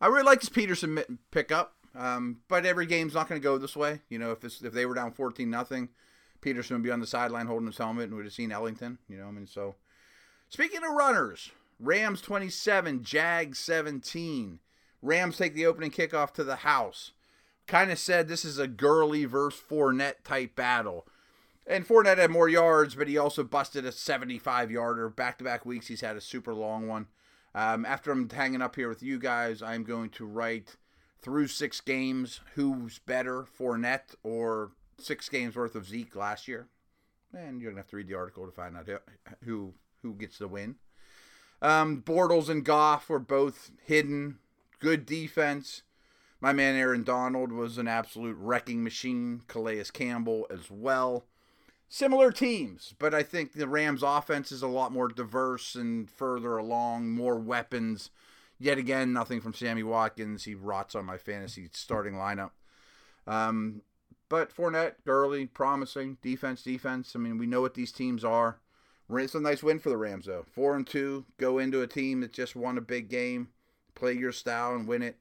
I 0.00 0.08
really 0.08 0.24
like 0.24 0.40
this 0.40 0.48
Peterson 0.48 1.18
pickup, 1.30 1.74
um, 1.94 2.40
but 2.48 2.66
every 2.66 2.86
game's 2.86 3.14
not 3.14 3.28
going 3.28 3.40
to 3.40 3.44
go 3.44 3.56
this 3.56 3.76
way. 3.76 4.00
You 4.08 4.18
know, 4.18 4.32
if 4.32 4.44
if 4.44 4.72
they 4.72 4.84
were 4.84 4.94
down 4.94 5.12
fourteen 5.12 5.50
nothing, 5.50 5.88
Peterson 6.40 6.76
would 6.76 6.82
be 6.82 6.90
on 6.90 7.00
the 7.00 7.06
sideline 7.06 7.46
holding 7.46 7.66
his 7.66 7.78
helmet 7.78 8.08
and 8.08 8.16
we'd 8.16 8.24
have 8.24 8.32
seen 8.32 8.52
Ellington. 8.52 8.98
You 9.08 9.18
know, 9.18 9.26
I 9.26 9.30
mean, 9.30 9.46
so 9.46 9.76
speaking 10.48 10.84
of 10.84 10.92
runners, 10.92 11.50
Rams 11.80 12.20
twenty 12.20 12.50
seven, 12.50 13.02
Jags 13.02 13.58
seventeen. 13.58 14.60
Rams 15.00 15.36
take 15.36 15.54
the 15.54 15.66
opening 15.66 15.90
kickoff 15.90 16.32
to 16.32 16.44
the 16.44 16.56
house. 16.56 17.12
Kind 17.66 17.90
of 17.90 17.98
said 17.98 18.26
this 18.26 18.44
is 18.44 18.58
a 18.58 18.66
Gurley 18.66 19.24
versus 19.24 19.60
Fournette 19.68 20.24
type 20.24 20.56
battle. 20.56 21.06
And 21.66 21.86
Fournette 21.86 22.18
had 22.18 22.30
more 22.30 22.48
yards, 22.48 22.94
but 22.94 23.08
he 23.08 23.18
also 23.18 23.44
busted 23.44 23.84
a 23.84 23.92
75 23.92 24.70
yarder. 24.70 25.10
Back 25.10 25.36
to 25.38 25.44
back 25.44 25.66
weeks, 25.66 25.86
he's 25.86 26.00
had 26.00 26.16
a 26.16 26.20
super 26.20 26.54
long 26.54 26.88
one. 26.88 27.08
Um, 27.54 27.84
after 27.84 28.10
I'm 28.10 28.28
hanging 28.28 28.62
up 28.62 28.74
here 28.74 28.88
with 28.88 29.02
you 29.02 29.18
guys, 29.18 29.62
I'm 29.62 29.84
going 29.84 30.08
to 30.10 30.24
write 30.24 30.76
through 31.20 31.48
six 31.48 31.80
games 31.80 32.40
who's 32.54 33.00
better, 33.00 33.44
Fournette 33.44 34.14
or 34.22 34.72
six 34.98 35.28
games 35.28 35.56
worth 35.56 35.74
of 35.74 35.86
Zeke 35.86 36.16
last 36.16 36.48
year, 36.48 36.68
and 37.34 37.60
you're 37.60 37.70
gonna 37.70 37.80
have 37.80 37.90
to 37.90 37.96
read 37.96 38.08
the 38.08 38.14
article 38.14 38.46
to 38.46 38.52
find 38.52 38.76
out 38.76 38.88
who 39.44 39.74
who 40.02 40.14
gets 40.14 40.38
the 40.38 40.48
win. 40.48 40.76
Um, 41.60 42.02
Bortles 42.02 42.48
and 42.48 42.64
Goff 42.64 43.08
were 43.08 43.18
both 43.18 43.70
hidden. 43.84 44.38
Good 44.78 45.06
defense. 45.06 45.82
My 46.40 46.52
man 46.52 46.76
Aaron 46.76 47.02
Donald 47.02 47.50
was 47.50 47.78
an 47.78 47.88
absolute 47.88 48.36
wrecking 48.38 48.84
machine. 48.84 49.42
Calais 49.48 49.84
Campbell 49.92 50.46
as 50.50 50.70
well. 50.70 51.24
Similar 51.88 52.32
teams, 52.32 52.94
but 52.98 53.14
I 53.14 53.22
think 53.22 53.54
the 53.54 53.66
Rams' 53.66 54.02
offense 54.02 54.52
is 54.52 54.62
a 54.62 54.68
lot 54.68 54.92
more 54.92 55.08
diverse 55.08 55.74
and 55.74 56.08
further 56.08 56.58
along, 56.58 57.10
more 57.10 57.36
weapons. 57.36 58.10
Yet 58.58 58.76
again, 58.76 59.12
nothing 59.12 59.40
from 59.40 59.54
Sammy 59.54 59.82
Watkins. 59.82 60.44
He 60.44 60.54
rots 60.54 60.94
on 60.94 61.06
my 61.06 61.16
fantasy 61.16 61.68
starting 61.72 62.14
lineup. 62.14 62.50
Um, 63.26 63.82
but 64.28 64.54
Fournette, 64.54 64.96
Gurley, 65.06 65.46
promising 65.46 66.18
defense, 66.20 66.62
defense. 66.62 67.12
I 67.16 67.20
mean, 67.20 67.38
we 67.38 67.46
know 67.46 67.62
what 67.62 67.74
these 67.74 67.92
teams 67.92 68.22
are. 68.22 68.58
It's 69.10 69.34
a 69.34 69.40
nice 69.40 69.62
win 69.62 69.78
for 69.78 69.88
the 69.88 69.96
Rams, 69.96 70.26
though. 70.26 70.44
Four 70.52 70.76
and 70.76 70.86
two, 70.86 71.24
go 71.38 71.58
into 71.58 71.82
a 71.82 71.86
team 71.86 72.20
that 72.20 72.32
just 72.32 72.54
won 72.54 72.76
a 72.76 72.82
big 72.82 73.08
game, 73.08 73.48
play 73.94 74.12
your 74.12 74.32
style 74.32 74.74
and 74.74 74.86
win 74.86 75.02
it. 75.02 75.16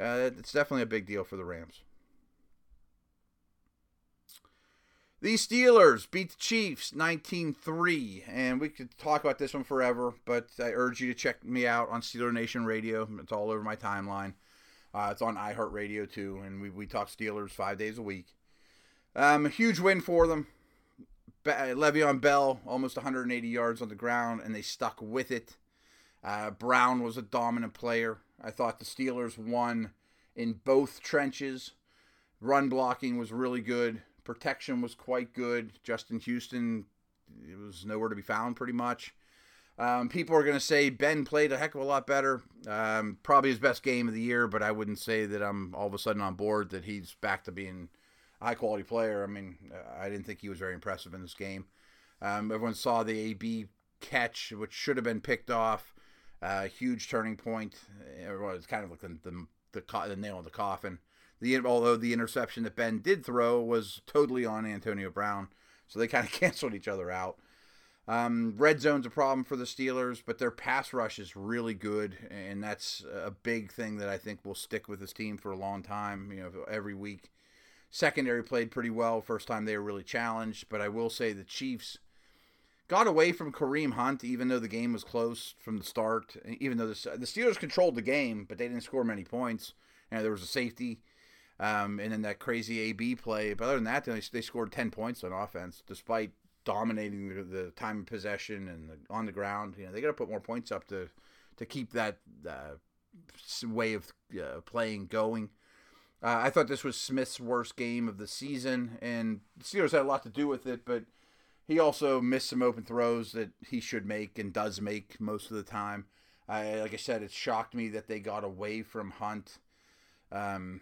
Uh, 0.00 0.30
it's 0.36 0.52
definitely 0.52 0.82
a 0.82 0.86
big 0.86 1.06
deal 1.06 1.24
for 1.24 1.36
the 1.36 1.44
Rams. 1.44 1.82
The 5.20 5.34
Steelers 5.34 6.08
beat 6.08 6.30
the 6.30 6.36
Chiefs 6.38 6.94
19 6.94 7.52
3. 7.52 8.24
And 8.28 8.60
we 8.60 8.68
could 8.68 8.96
talk 8.98 9.24
about 9.24 9.38
this 9.38 9.54
one 9.54 9.64
forever, 9.64 10.14
but 10.24 10.48
I 10.60 10.70
urge 10.72 11.00
you 11.00 11.08
to 11.12 11.18
check 11.18 11.44
me 11.44 11.66
out 11.66 11.88
on 11.90 12.02
Steeler 12.02 12.32
Nation 12.32 12.64
Radio. 12.64 13.08
It's 13.20 13.32
all 13.32 13.50
over 13.50 13.62
my 13.62 13.74
timeline. 13.74 14.34
Uh, 14.94 15.08
it's 15.10 15.22
on 15.22 15.36
iHeartRadio 15.36 16.10
too, 16.10 16.40
and 16.44 16.60
we, 16.60 16.70
we 16.70 16.86
talk 16.86 17.08
Steelers 17.08 17.50
five 17.50 17.78
days 17.78 17.98
a 17.98 18.02
week. 18.02 18.26
Um, 19.16 19.46
a 19.46 19.48
huge 19.48 19.80
win 19.80 20.00
for 20.00 20.26
them. 20.26 20.46
Be- 21.44 21.50
Le'Veon 21.50 22.20
Bell, 22.20 22.60
almost 22.66 22.96
180 22.96 23.48
yards 23.48 23.82
on 23.82 23.88
the 23.88 23.94
ground, 23.94 24.40
and 24.44 24.54
they 24.54 24.62
stuck 24.62 25.00
with 25.00 25.30
it. 25.30 25.56
Uh, 26.22 26.50
Brown 26.50 27.02
was 27.02 27.16
a 27.16 27.22
dominant 27.22 27.74
player. 27.74 28.18
I 28.42 28.50
thought 28.50 28.78
the 28.78 28.84
Steelers 28.84 29.38
won 29.38 29.90
in 30.34 30.60
both 30.64 31.00
trenches. 31.00 31.72
Run 32.40 32.68
blocking 32.68 33.18
was 33.18 33.32
really 33.32 33.60
good. 33.60 34.02
Protection 34.24 34.80
was 34.80 34.94
quite 34.94 35.32
good. 35.32 35.78
Justin 35.82 36.20
Houston 36.20 36.86
it 37.48 37.58
was 37.58 37.84
nowhere 37.84 38.08
to 38.08 38.16
be 38.16 38.22
found 38.22 38.56
pretty 38.56 38.72
much. 38.72 39.14
Um, 39.78 40.08
people 40.08 40.34
are 40.34 40.42
going 40.42 40.56
to 40.56 40.60
say 40.60 40.90
Ben 40.90 41.24
played 41.24 41.52
a 41.52 41.58
heck 41.58 41.74
of 41.74 41.80
a 41.80 41.84
lot 41.84 42.06
better. 42.06 42.42
Um, 42.66 43.18
probably 43.22 43.50
his 43.50 43.60
best 43.60 43.82
game 43.82 44.08
of 44.08 44.14
the 44.14 44.20
year, 44.20 44.48
but 44.48 44.62
I 44.62 44.72
wouldn't 44.72 44.98
say 44.98 45.24
that 45.26 45.42
I'm 45.42 45.74
all 45.74 45.86
of 45.86 45.94
a 45.94 45.98
sudden 45.98 46.20
on 46.20 46.34
board 46.34 46.70
that 46.70 46.84
he's 46.84 47.14
back 47.20 47.44
to 47.44 47.52
being 47.52 47.88
high 48.40 48.54
quality 48.54 48.84
player. 48.84 49.22
I 49.22 49.26
mean, 49.26 49.56
I 49.98 50.08
didn't 50.08 50.26
think 50.26 50.40
he 50.40 50.48
was 50.48 50.58
very 50.58 50.74
impressive 50.74 51.14
in 51.14 51.22
this 51.22 51.34
game. 51.34 51.66
Um, 52.20 52.50
everyone 52.50 52.74
saw 52.74 53.02
the 53.02 53.18
AB 53.18 53.66
catch, 54.00 54.52
which 54.56 54.72
should 54.72 54.96
have 54.96 55.04
been 55.04 55.20
picked 55.20 55.50
off. 55.50 55.94
Uh, 56.40 56.64
huge 56.64 57.08
turning 57.08 57.36
point. 57.36 57.74
It 58.20 58.40
was 58.40 58.66
kind 58.66 58.84
of 58.84 58.90
like 58.90 59.00
the, 59.00 59.18
the, 59.22 59.46
the, 59.72 60.08
the 60.08 60.16
nail 60.16 60.38
in 60.38 60.44
the 60.44 60.50
coffin. 60.50 60.98
The 61.40 61.58
although 61.64 61.96
the 61.96 62.12
interception 62.12 62.64
that 62.64 62.76
Ben 62.76 62.98
did 62.98 63.24
throw 63.24 63.60
was 63.60 64.02
totally 64.06 64.44
on 64.44 64.66
Antonio 64.66 65.10
Brown, 65.10 65.48
so 65.86 65.98
they 65.98 66.08
kind 66.08 66.26
of 66.26 66.32
canceled 66.40 66.74
each 66.74 66.88
other 66.88 67.10
out. 67.10 67.38
Um, 68.08 68.54
red 68.56 68.80
zone's 68.80 69.04
a 69.04 69.10
problem 69.10 69.44
for 69.44 69.54
the 69.54 69.64
Steelers, 69.64 70.22
but 70.24 70.38
their 70.38 70.50
pass 70.50 70.92
rush 70.92 71.18
is 71.18 71.36
really 71.36 71.74
good, 71.74 72.16
and 72.30 72.64
that's 72.64 73.04
a 73.12 73.30
big 73.30 73.70
thing 73.70 73.98
that 73.98 74.08
I 74.08 74.16
think 74.16 74.44
will 74.44 74.54
stick 74.54 74.88
with 74.88 74.98
this 74.98 75.12
team 75.12 75.36
for 75.36 75.52
a 75.52 75.58
long 75.58 75.82
time. 75.82 76.32
You 76.32 76.42
know, 76.42 76.50
every 76.68 76.94
week. 76.94 77.30
Secondary 77.90 78.42
played 78.42 78.70
pretty 78.70 78.90
well 78.90 79.20
first 79.20 79.48
time 79.48 79.64
they 79.64 79.76
were 79.76 79.82
really 79.82 80.02
challenged, 80.02 80.68
but 80.68 80.80
I 80.80 80.88
will 80.88 81.10
say 81.10 81.32
the 81.32 81.44
Chiefs 81.44 81.98
got 82.88 83.06
away 83.06 83.32
from 83.32 83.52
Kareem 83.52 83.92
Hunt, 83.92 84.24
even 84.24 84.48
though 84.48 84.58
the 84.58 84.68
game 84.68 84.92
was 84.92 85.04
close 85.04 85.54
from 85.58 85.78
the 85.78 85.84
start. 85.84 86.36
Even 86.58 86.78
though 86.78 86.88
the, 86.88 87.16
the 87.16 87.26
Steelers 87.26 87.58
controlled 87.58 87.94
the 87.94 88.02
game, 88.02 88.44
but 88.48 88.58
they 88.58 88.66
didn't 88.68 88.82
score 88.82 89.04
many 89.04 89.24
points. 89.24 89.74
And 90.10 90.24
there 90.24 90.32
was 90.32 90.42
a 90.42 90.46
safety, 90.46 91.00
um, 91.60 92.00
and 92.00 92.12
then 92.12 92.22
that 92.22 92.38
crazy 92.38 92.80
AB 92.80 93.16
play. 93.16 93.52
But 93.52 93.64
other 93.66 93.74
than 93.74 93.84
that, 93.84 94.04
they, 94.04 94.20
they 94.32 94.40
scored 94.40 94.72
ten 94.72 94.90
points 94.90 95.22
on 95.22 95.32
offense, 95.32 95.82
despite 95.86 96.30
dominating 96.64 97.28
the, 97.28 97.42
the 97.42 97.70
time 97.72 98.00
of 98.00 98.06
possession 98.06 98.68
and 98.68 98.88
the, 98.88 98.96
on 99.10 99.26
the 99.26 99.32
ground. 99.32 99.74
You 99.78 99.86
know, 99.86 99.92
they 99.92 100.00
got 100.00 100.08
to 100.08 100.14
put 100.14 100.30
more 100.30 100.40
points 100.40 100.72
up 100.72 100.86
to 100.88 101.08
to 101.58 101.66
keep 101.66 101.92
that 101.92 102.18
uh, 102.48 102.76
way 103.66 103.94
of 103.94 104.12
uh, 104.34 104.60
playing 104.64 105.06
going. 105.06 105.50
Uh, 106.22 106.40
I 106.42 106.50
thought 106.50 106.66
this 106.66 106.84
was 106.84 106.96
Smith's 106.96 107.38
worst 107.38 107.76
game 107.76 108.08
of 108.08 108.18
the 108.18 108.26
season, 108.26 108.98
and 109.00 109.40
Steelers 109.62 109.92
had 109.92 110.02
a 110.02 110.04
lot 110.04 110.24
to 110.24 110.28
do 110.28 110.48
with 110.48 110.66
it, 110.66 110.84
but 110.84 111.04
he 111.66 111.78
also 111.78 112.20
missed 112.20 112.48
some 112.48 112.62
open 112.62 112.84
throws 112.84 113.32
that 113.32 113.50
he 113.68 113.78
should 113.78 114.04
make 114.04 114.38
and 114.38 114.52
does 114.52 114.80
make 114.80 115.20
most 115.20 115.50
of 115.50 115.56
the 115.56 115.62
time. 115.62 116.06
I, 116.48 116.76
like 116.76 116.94
I 116.94 116.96
said, 116.96 117.22
it 117.22 117.30
shocked 117.30 117.74
me 117.74 117.88
that 117.90 118.08
they 118.08 118.20
got 118.20 118.42
away 118.42 118.82
from 118.82 119.10
Hunt. 119.10 119.58
Um, 120.32 120.80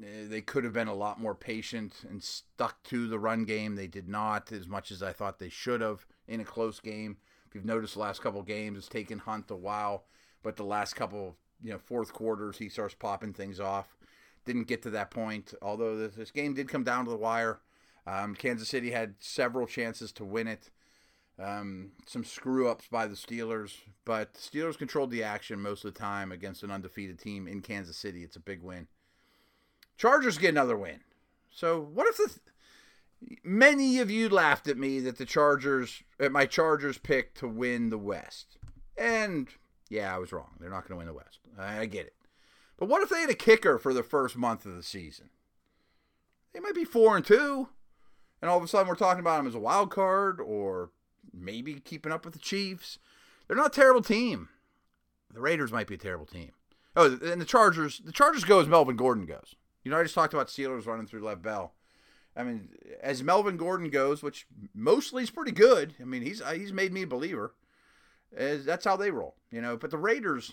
they 0.00 0.40
could 0.40 0.62
have 0.64 0.72
been 0.72 0.88
a 0.88 0.94
lot 0.94 1.20
more 1.20 1.34
patient 1.34 2.04
and 2.08 2.22
stuck 2.22 2.82
to 2.84 3.08
the 3.08 3.18
run 3.18 3.44
game. 3.44 3.74
They 3.74 3.88
did 3.88 4.08
not 4.08 4.52
as 4.52 4.68
much 4.68 4.92
as 4.92 5.02
I 5.02 5.12
thought 5.12 5.38
they 5.38 5.48
should 5.48 5.80
have 5.80 6.06
in 6.28 6.40
a 6.40 6.44
close 6.44 6.78
game. 6.78 7.16
If 7.48 7.54
you've 7.54 7.64
noticed 7.64 7.94
the 7.94 8.00
last 8.00 8.22
couple 8.22 8.42
games, 8.42 8.78
it's 8.78 8.88
taken 8.88 9.18
Hunt 9.18 9.50
a 9.50 9.56
while, 9.56 10.04
but 10.42 10.56
the 10.56 10.64
last 10.64 10.94
couple, 10.94 11.36
you 11.62 11.72
know, 11.72 11.78
fourth 11.78 12.12
quarters, 12.12 12.58
he 12.58 12.68
starts 12.68 12.94
popping 12.94 13.32
things 13.32 13.58
off. 13.58 13.97
Didn't 14.44 14.66
get 14.66 14.82
to 14.82 14.90
that 14.90 15.10
point, 15.10 15.54
although 15.60 16.08
this 16.08 16.30
game 16.30 16.54
did 16.54 16.68
come 16.68 16.84
down 16.84 17.04
to 17.04 17.10
the 17.10 17.16
wire. 17.16 17.60
Um, 18.06 18.34
Kansas 18.34 18.68
City 18.68 18.90
had 18.90 19.14
several 19.18 19.66
chances 19.66 20.12
to 20.12 20.24
win 20.24 20.48
it. 20.48 20.70
Um, 21.38 21.92
some 22.06 22.24
screw 22.24 22.68
ups 22.68 22.88
by 22.90 23.06
the 23.06 23.14
Steelers, 23.14 23.76
but 24.04 24.34
the 24.34 24.40
Steelers 24.40 24.78
controlled 24.78 25.10
the 25.10 25.22
action 25.22 25.60
most 25.60 25.84
of 25.84 25.94
the 25.94 26.00
time 26.00 26.32
against 26.32 26.62
an 26.62 26.70
undefeated 26.70 27.18
team 27.18 27.46
in 27.46 27.60
Kansas 27.60 27.96
City. 27.96 28.24
It's 28.24 28.36
a 28.36 28.40
big 28.40 28.62
win. 28.62 28.88
Chargers 29.96 30.38
get 30.38 30.50
another 30.50 30.76
win. 30.76 31.00
So 31.50 31.80
what 31.80 32.08
if 32.08 32.16
the 32.16 32.38
many 33.42 33.98
of 33.98 34.10
you 34.10 34.28
laughed 34.28 34.68
at 34.68 34.76
me 34.76 35.00
that 35.00 35.18
the 35.18 35.24
Chargers 35.24 36.02
at 36.20 36.32
my 36.32 36.46
Chargers 36.46 36.98
pick 36.98 37.34
to 37.34 37.48
win 37.48 37.90
the 37.90 37.98
West. 37.98 38.58
And 38.96 39.48
yeah, 39.88 40.14
I 40.14 40.18
was 40.18 40.32
wrong. 40.32 40.56
They're 40.60 40.70
not 40.70 40.88
going 40.88 40.98
to 41.00 41.04
win 41.04 41.06
the 41.06 41.14
West. 41.14 41.40
I, 41.58 41.80
I 41.80 41.86
get 41.86 42.06
it. 42.06 42.14
But 42.78 42.88
what 42.88 43.02
if 43.02 43.10
they 43.10 43.20
had 43.20 43.30
a 43.30 43.34
kicker 43.34 43.78
for 43.78 43.92
the 43.92 44.02
first 44.02 44.36
month 44.36 44.64
of 44.64 44.74
the 44.74 44.82
season? 44.82 45.30
They 46.54 46.60
might 46.60 46.74
be 46.74 46.84
4 46.84 47.16
and 47.16 47.26
2 47.26 47.68
and 48.40 48.50
all 48.50 48.58
of 48.58 48.64
a 48.64 48.68
sudden 48.68 48.88
we're 48.88 48.94
talking 48.94 49.20
about 49.20 49.38
them 49.38 49.46
as 49.46 49.54
a 49.54 49.60
wild 49.60 49.90
card 49.90 50.40
or 50.40 50.90
maybe 51.32 51.74
keeping 51.80 52.12
up 52.12 52.24
with 52.24 52.34
the 52.34 52.40
Chiefs. 52.40 52.98
They're 53.46 53.56
not 53.56 53.66
a 53.66 53.80
terrible 53.80 54.02
team. 54.02 54.48
The 55.32 55.40
Raiders 55.40 55.72
might 55.72 55.86
be 55.86 55.94
a 55.94 55.98
terrible 55.98 56.26
team. 56.26 56.52
Oh, 56.96 57.18
and 57.22 57.40
the 57.40 57.46
Chargers, 57.46 58.00
the 58.04 58.12
Chargers 58.12 58.44
go 58.44 58.60
as 58.60 58.66
Melvin 58.66 58.96
Gordon 58.96 59.26
goes. 59.26 59.54
You 59.84 59.90
know, 59.90 59.98
I 59.98 60.02
just 60.02 60.14
talked 60.14 60.34
about 60.34 60.48
Steelers 60.48 60.86
running 60.86 61.06
through 61.06 61.22
Lev 61.22 61.42
Bell. 61.42 61.74
I 62.36 62.44
mean, 62.44 62.70
as 63.02 63.22
Melvin 63.22 63.56
Gordon 63.56 63.90
goes, 63.90 64.22
which 64.22 64.46
mostly 64.74 65.22
is 65.22 65.30
pretty 65.30 65.50
good. 65.50 65.94
I 66.00 66.04
mean, 66.04 66.22
he's 66.22 66.42
he's 66.54 66.72
made 66.72 66.92
me 66.92 67.02
a 67.02 67.06
believer. 67.06 67.54
As 68.36 68.64
that's 68.64 68.84
how 68.84 68.96
they 68.96 69.10
roll, 69.10 69.34
you 69.50 69.60
know. 69.60 69.76
But 69.76 69.90
the 69.90 69.98
Raiders 69.98 70.52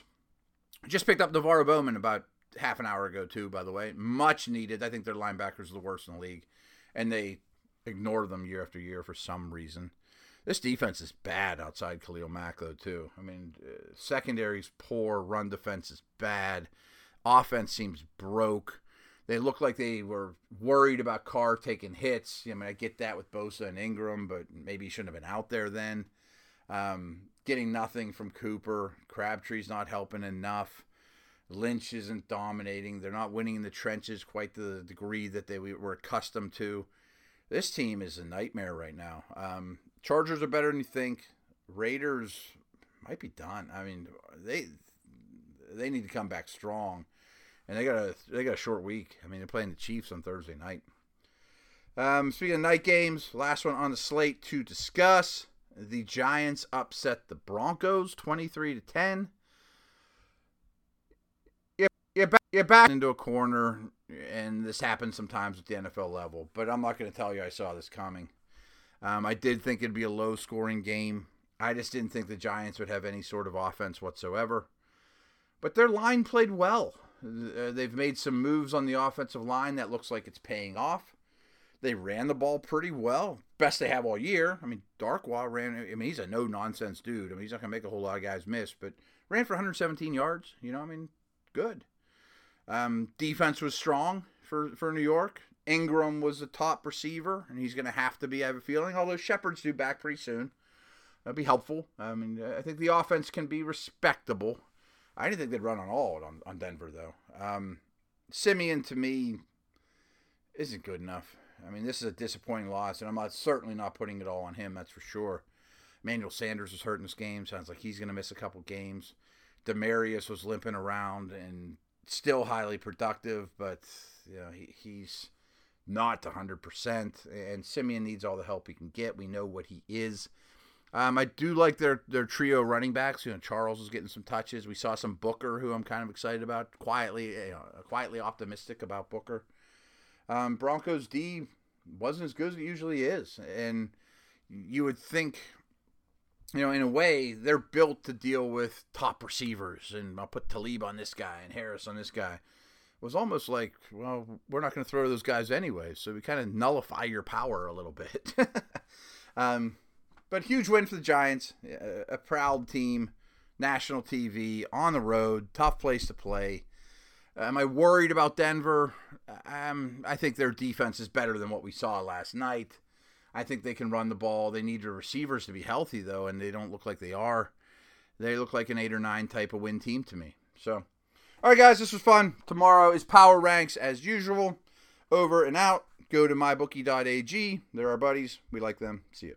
just 0.88 1.06
picked 1.06 1.22
up 1.22 1.34
NaVorro 1.34 1.66
Bowman 1.66 1.96
about 1.96 2.26
half 2.58 2.80
an 2.80 2.86
hour 2.86 3.06
ago, 3.06 3.26
too. 3.26 3.50
By 3.50 3.64
the 3.64 3.72
way, 3.72 3.94
much 3.96 4.48
needed. 4.48 4.84
I 4.84 4.90
think 4.90 5.06
their 5.06 5.16
linebackers 5.16 5.70
are 5.72 5.74
the 5.74 5.80
worst 5.80 6.08
in 6.08 6.16
the 6.16 6.20
league, 6.20 6.46
and 6.94 7.12
they 7.12 7.40
ignore 7.86 8.26
them 8.28 8.46
year 8.46 8.62
after 8.62 8.80
year 8.80 9.04
for 9.04 9.14
some 9.14 9.54
reason. 9.54 9.92
This 10.46 10.60
defense 10.60 11.02
is 11.02 11.12
bad 11.12 11.60
outside 11.60 12.04
Khalil 12.04 12.30
Mack, 12.30 12.60
though, 12.60 12.74
too. 12.74 13.12
I 13.18 13.22
mean, 13.22 13.56
uh, 13.66 13.94
secondary's 13.96 14.72
poor, 14.78 15.22
run 15.22 15.50
defense 15.50 15.90
is 15.90 16.04
bad, 16.20 16.70
offense 17.26 17.72
seems 17.72 18.04
broke. 18.18 18.82
They 19.28 19.40
look 19.40 19.60
like 19.60 19.78
they 19.78 20.04
were 20.04 20.36
worried 20.62 21.00
about 21.00 21.26
Carr 21.26 21.58
taking 21.58 21.96
hits. 21.96 22.44
I 22.46 22.54
mean, 22.54 22.70
I 22.70 22.74
get 22.74 23.00
that 23.00 23.18
with 23.18 23.32
Bosa 23.32 23.68
and 23.68 23.80
Ingram, 23.80 24.28
but 24.28 24.46
maybe 24.54 24.86
he 24.86 24.90
shouldn't 24.90 25.16
have 25.16 25.24
been 25.24 25.30
out 25.30 25.50
there 25.50 25.72
then. 25.72 26.06
Um, 26.70 27.22
getting 27.46 27.72
nothing 27.72 28.12
from 28.12 28.32
Cooper. 28.32 28.94
Crabtree's 29.08 29.70
not 29.70 29.88
helping 29.88 30.24
enough. 30.24 30.84
Lynch 31.50 31.94
isn't 31.94 32.28
dominating. 32.28 33.00
They're 33.00 33.12
not 33.12 33.32
winning 33.32 33.58
in 33.58 33.62
the 33.62 33.70
trenches 33.70 34.24
quite 34.24 34.56
to 34.56 34.62
the 34.62 34.84
degree 34.84 35.28
that 35.28 35.48
they 35.48 35.60
were 35.60 35.94
accustomed 35.94 36.54
to. 36.54 36.86
This 37.50 37.70
team 37.70 38.02
is 38.02 38.18
a 38.18 38.26
nightmare 38.26 38.74
right 38.74 38.96
now. 38.96 39.24
Um, 39.36 39.78
Chargers 40.02 40.42
are 40.42 40.48
better 40.48 40.68
than 40.72 40.80
you 40.80 40.84
think. 40.84 41.26
Raiders 41.68 42.52
might 43.08 43.20
be 43.20 43.30
done. 43.30 43.70
I 43.74 43.84
mean, 43.84 44.08
they 44.44 44.68
they 45.72 45.90
need 45.90 46.04
to 46.04 46.10
come 46.10 46.28
back 46.28 46.48
strong 46.48 47.06
and 47.68 47.78
they 47.78 47.86
got 47.86 47.98
a 47.98 48.16
they 48.30 48.44
got 48.44 48.54
a 48.54 48.58
short 48.58 48.84
week. 48.84 49.18
I 49.24 49.28
mean, 49.28 49.40
they're 49.40 49.48
playing 49.48 49.70
the 49.70 49.76
Chiefs 49.76 50.12
on 50.12 50.22
Thursday 50.22 50.56
night. 50.56 50.82
Um, 51.98 52.32
speaking 52.32 52.56
of 52.56 52.62
night 52.62 52.84
games, 52.84 53.30
last 53.34 53.66
one 53.66 53.76
on 53.76 53.92
the 53.92 53.98
slate 53.98 54.42
to 54.44 54.64
discuss: 54.64 55.48
the 55.76 56.04
Giants 56.04 56.66
upset 56.72 57.28
the 57.28 57.36
Broncos 57.36 58.16
twenty-three 58.16 58.74
to 58.76 58.82
ten. 58.82 59.30
You're, 61.78 62.30
you're 62.54 62.64
back, 62.64 62.90
into 62.90 63.10
a 63.10 63.14
corner. 63.14 63.92
and 64.32 64.66
this 64.66 64.80
happens 64.80 65.16
sometimes 65.16 65.60
at 65.60 65.66
the 65.66 65.76
NFL 65.76 66.10
level, 66.12 66.50
but 66.54 66.70
I'm 66.70 66.82
not 66.82 66.98
going 66.98 67.12
to 67.12 67.16
tell 67.16 67.34
you 67.34 67.44
I 67.44 67.50
saw 67.50 67.74
this 67.74 67.90
coming. 67.90 68.30
Um, 69.02 69.26
I 69.26 69.34
did 69.34 69.62
think 69.62 69.82
it'd 69.82 69.94
be 69.94 70.04
a 70.04 70.10
low 70.10 70.38
scoring 70.38 70.82
game. 70.82 71.28
I 71.60 71.74
just 71.74 71.92
didn't 71.92 72.12
think 72.12 72.28
the 72.28 72.38
Giants 72.38 72.80
would 72.80 72.90
have 72.90 73.06
any 73.06 73.22
sort 73.22 73.48
of 73.48 73.56
offense 73.56 74.02
whatsoever. 74.02 74.68
But 75.62 75.76
their 75.76 75.90
line 75.90 76.24
played 76.24 76.52
well. 76.52 76.94
Uh, 77.26 77.72
they've 77.72 77.94
made 77.94 78.18
some 78.18 78.42
moves 78.42 78.74
on 78.74 78.86
the 78.86 78.94
offensive 78.94 79.44
line 79.44 79.76
that 79.76 79.92
looks 79.92 80.12
like 80.12 80.28
it's 80.28 80.38
paying 80.38 80.78
off. 80.78 81.15
They 81.86 81.94
ran 81.94 82.26
the 82.26 82.34
ball 82.34 82.58
pretty 82.58 82.90
well. 82.90 83.38
Best 83.60 83.80
they 83.80 83.90
have 83.90 84.08
all 84.08 84.18
year. 84.18 84.58
I 84.64 84.66
mean, 84.66 84.82
Darkwa 84.98 85.48
ran. 85.48 85.76
I 85.76 85.94
mean, 85.94 86.10
he's 86.10 86.18
a 86.18 86.26
no 86.26 86.48
nonsense 86.48 87.00
dude. 87.00 87.32
I 87.32 87.36
mean, 87.36 87.44
he's 87.44 87.52
not 87.52 87.62
going 87.62 87.70
to 87.70 87.78
make 87.78 87.84
a 87.84 87.90
whole 87.92 88.02
lot 88.02 88.18
of 88.18 88.24
guys 88.24 88.48
miss, 88.48 88.74
but 88.74 88.94
ran 89.30 89.46
for 89.46 89.54
117 89.54 90.16
yards. 90.16 90.56
You 90.64 90.72
know, 90.72 90.82
I 90.82 90.86
mean, 90.86 91.10
good. 91.54 91.84
Um, 92.68 93.10
defense 93.20 93.62
was 93.62 93.76
strong 93.76 94.26
for, 94.42 94.70
for 94.70 94.92
New 94.92 95.00
York. 95.00 95.44
Ingram 95.68 96.22
was 96.22 96.40
the 96.40 96.48
top 96.48 96.88
receiver, 96.88 97.46
and 97.50 97.60
he's 97.60 97.76
going 97.76 97.86
to 97.86 97.92
have 97.92 98.18
to 98.18 98.28
be, 98.28 98.44
I 98.44 98.48
have 98.48 98.56
a 98.56 98.62
feeling, 98.62 98.96
although 98.96 99.16
Shepard's 99.16 99.62
due 99.62 99.72
back 99.72 100.00
pretty 100.00 100.18
soon. 100.18 100.50
That'd 101.24 101.36
be 101.36 101.44
helpful. 101.44 101.86
I 102.00 102.16
mean, 102.16 102.42
I 102.44 102.64
think 102.64 102.80
the 102.80 102.88
offense 102.88 103.30
can 103.30 103.46
be 103.46 103.62
respectable. 103.62 104.58
I 105.16 105.30
didn't 105.30 105.38
think 105.38 105.52
they'd 105.52 105.62
run 105.62 105.80
on 105.80 105.90
all 105.90 106.24
on, 106.24 106.42
on 106.48 106.58
Denver, 106.58 106.92
though. 106.92 107.14
Um, 107.40 107.78
Siemian, 108.32 108.82
to 108.86 108.96
me, 108.96 109.38
isn't 110.56 110.84
good 110.84 111.00
enough. 111.00 111.36
I 111.66 111.72
mean, 111.72 111.86
this 111.86 112.02
is 112.02 112.08
a 112.08 112.12
disappointing 112.12 112.70
loss, 112.70 113.02
and 113.02 113.10
I'm 113.10 113.16
not, 113.16 113.34
certainly 113.34 113.76
not 113.76 113.96
putting 113.96 114.22
it 114.22 114.28
all 114.28 114.44
on 114.44 114.54
him, 114.56 114.74
that's 114.74 114.92
for 114.92 115.02
sure. 115.02 115.44
Emmanuel 116.04 116.30
Sanders 116.30 116.72
was 116.72 116.84
hurt 116.84 117.00
in 117.00 117.04
this 117.04 117.16
game. 117.16 117.46
Sounds 117.46 117.68
like 117.68 117.80
he's 117.80 117.98
going 117.98 118.10
to 118.10 118.14
miss 118.14 118.32
a 118.32 118.36
couple 118.36 118.62
games. 118.62 119.16
Demaryius 119.66 120.30
was 120.30 120.46
limping 120.46 120.76
around 120.76 121.32
and 121.32 121.78
still 122.06 122.46
highly 122.46 122.78
productive, 122.78 123.50
but 123.58 123.80
you 124.30 124.38
know, 124.38 124.52
he, 124.52 124.74
he's 124.78 125.30
not 125.88 126.22
100%. 126.22 127.52
And 127.54 127.66
Siemian 127.66 128.04
needs 128.04 128.24
all 128.24 128.38
the 128.38 128.44
help 128.44 128.68
he 128.68 128.74
can 128.74 128.90
get. 128.90 129.18
We 129.18 129.26
know 129.26 129.46
what 129.46 129.68
he 129.68 129.82
is. 129.90 130.30
Um, 130.94 131.18
I 131.18 131.26
do 131.26 131.54
like 131.54 131.78
their, 131.78 132.04
their 132.08 132.26
trio 132.26 132.62
running 132.62 132.94
backs. 132.94 133.26
You 133.26 133.34
know, 133.34 133.40
Charles 133.40 133.82
is 133.82 133.90
getting 133.90 134.08
some 134.08 134.24
touches. 134.24 134.68
We 134.68 134.76
saw 134.76 134.96
some 134.96 135.16
Booker, 135.16 135.60
who 135.60 135.74
I'm 135.74 135.84
kind 135.84 136.04
of 136.04 136.10
excited 136.10 136.44
about. 136.44 136.78
Quietly, 136.78 137.32
you 137.32 137.52
know, 137.52 137.66
quietly 137.88 138.20
optimistic 138.20 138.84
about 138.84 139.10
Booker. 139.10 139.44
Um, 140.30 140.56
Broncos 140.56 141.08
D 141.08 141.48
wasn't 142.00 142.26
as 142.26 142.34
good 142.34 142.50
as 142.50 142.56
it 142.56 142.62
usually 142.62 143.04
is, 143.04 143.40
and 143.56 143.90
you 144.50 144.84
would 144.84 144.98
think, 144.98 145.40
you 146.54 146.62
know, 146.62 146.72
in 146.72 146.82
a 146.82 146.88
way, 146.88 147.34
they're 147.34 147.58
built 147.58 148.04
to 148.04 148.14
deal 148.14 148.50
with 148.50 148.86
top 148.94 149.24
receivers, 149.24 149.94
and 149.96 150.20
I'll 150.20 150.28
put 150.28 150.50
Talib 150.50 150.84
on 150.84 150.98
this 150.98 151.14
guy 151.14 151.40
and 151.44 151.54
Harris 151.54 151.88
on 151.88 151.96
this 151.96 152.12
guy 152.12 152.36
It 152.36 153.02
was 153.02 153.16
almost 153.16 153.50
like, 153.50 153.74
well, 153.92 154.26
we're 154.50 154.62
not 154.62 154.74
going 154.74 154.84
to 154.84 154.90
throw 154.90 155.08
those 155.10 155.24
guys 155.24 155.52
anyway, 155.52 155.94
so 155.96 156.14
we 156.14 156.22
kind 156.22 156.40
of 156.40 156.54
nullify 156.54 157.04
your 157.04 157.24
power 157.24 157.68
a 157.68 157.74
little 157.74 157.92
bit. 157.92 158.34
um, 159.38 159.78
but 160.30 160.44
huge 160.44 160.70
win 160.70 160.86
for 160.86 160.96
the 160.96 161.02
Giants, 161.02 161.54
a, 161.64 162.14
a, 162.14 162.18
proud 162.18 162.68
team, 162.68 163.12
national 163.60 164.02
TV 164.02 164.66
on 164.74 164.94
the 164.94 165.02
road, 165.02 165.48
tough 165.54 165.80
place 165.80 166.08
to 166.08 166.14
play. 166.14 166.66
Am 167.38 167.58
I 167.58 167.66
worried 167.66 168.12
about 168.12 168.38
Denver? 168.38 168.94
Um, 169.46 170.04
I 170.08 170.16
think 170.16 170.36
their 170.36 170.52
defense 170.52 171.00
is 171.00 171.10
better 171.10 171.38
than 171.38 171.50
what 171.50 171.64
we 171.64 171.72
saw 171.72 172.00
last 172.00 172.34
night. 172.34 172.80
I 173.34 173.44
think 173.44 173.64
they 173.64 173.74
can 173.74 173.90
run 173.90 174.10
the 174.10 174.16
ball. 174.16 174.52
They 174.52 174.62
need 174.62 174.84
their 174.84 174.92
receivers 174.92 175.46
to 175.46 175.52
be 175.52 175.62
healthy 175.62 176.02
though, 176.02 176.28
and 176.28 176.40
they 176.40 176.52
don't 176.52 176.72
look 176.72 176.86
like 176.86 177.00
they 177.00 177.12
are. 177.12 177.52
They 178.20 178.38
look 178.38 178.54
like 178.54 178.70
an 178.70 178.78
eight 178.78 178.94
or 178.94 179.00
nine 179.00 179.28
type 179.28 179.52
of 179.52 179.62
win 179.62 179.80
team 179.80 180.04
to 180.06 180.16
me. 180.16 180.36
So 180.58 180.84
all 181.44 181.52
right, 181.52 181.58
guys, 181.60 181.78
this 181.78 181.94
was 181.94 182.02
fun. 182.02 182.34
Tomorrow 182.48 182.92
is 182.92 183.04
Power 183.04 183.40
Ranks 183.40 183.78
as 183.78 184.04
usual. 184.04 184.58
Over 185.12 185.44
and 185.44 185.56
out. 185.56 185.86
Go 186.10 186.28
to 186.28 186.34
mybookie.ag. 186.34 187.62
They're 187.74 187.90
our 187.90 187.98
buddies. 187.98 188.40
We 188.52 188.60
like 188.60 188.80
them. 188.80 189.04
See 189.12 189.28
you. 189.28 189.36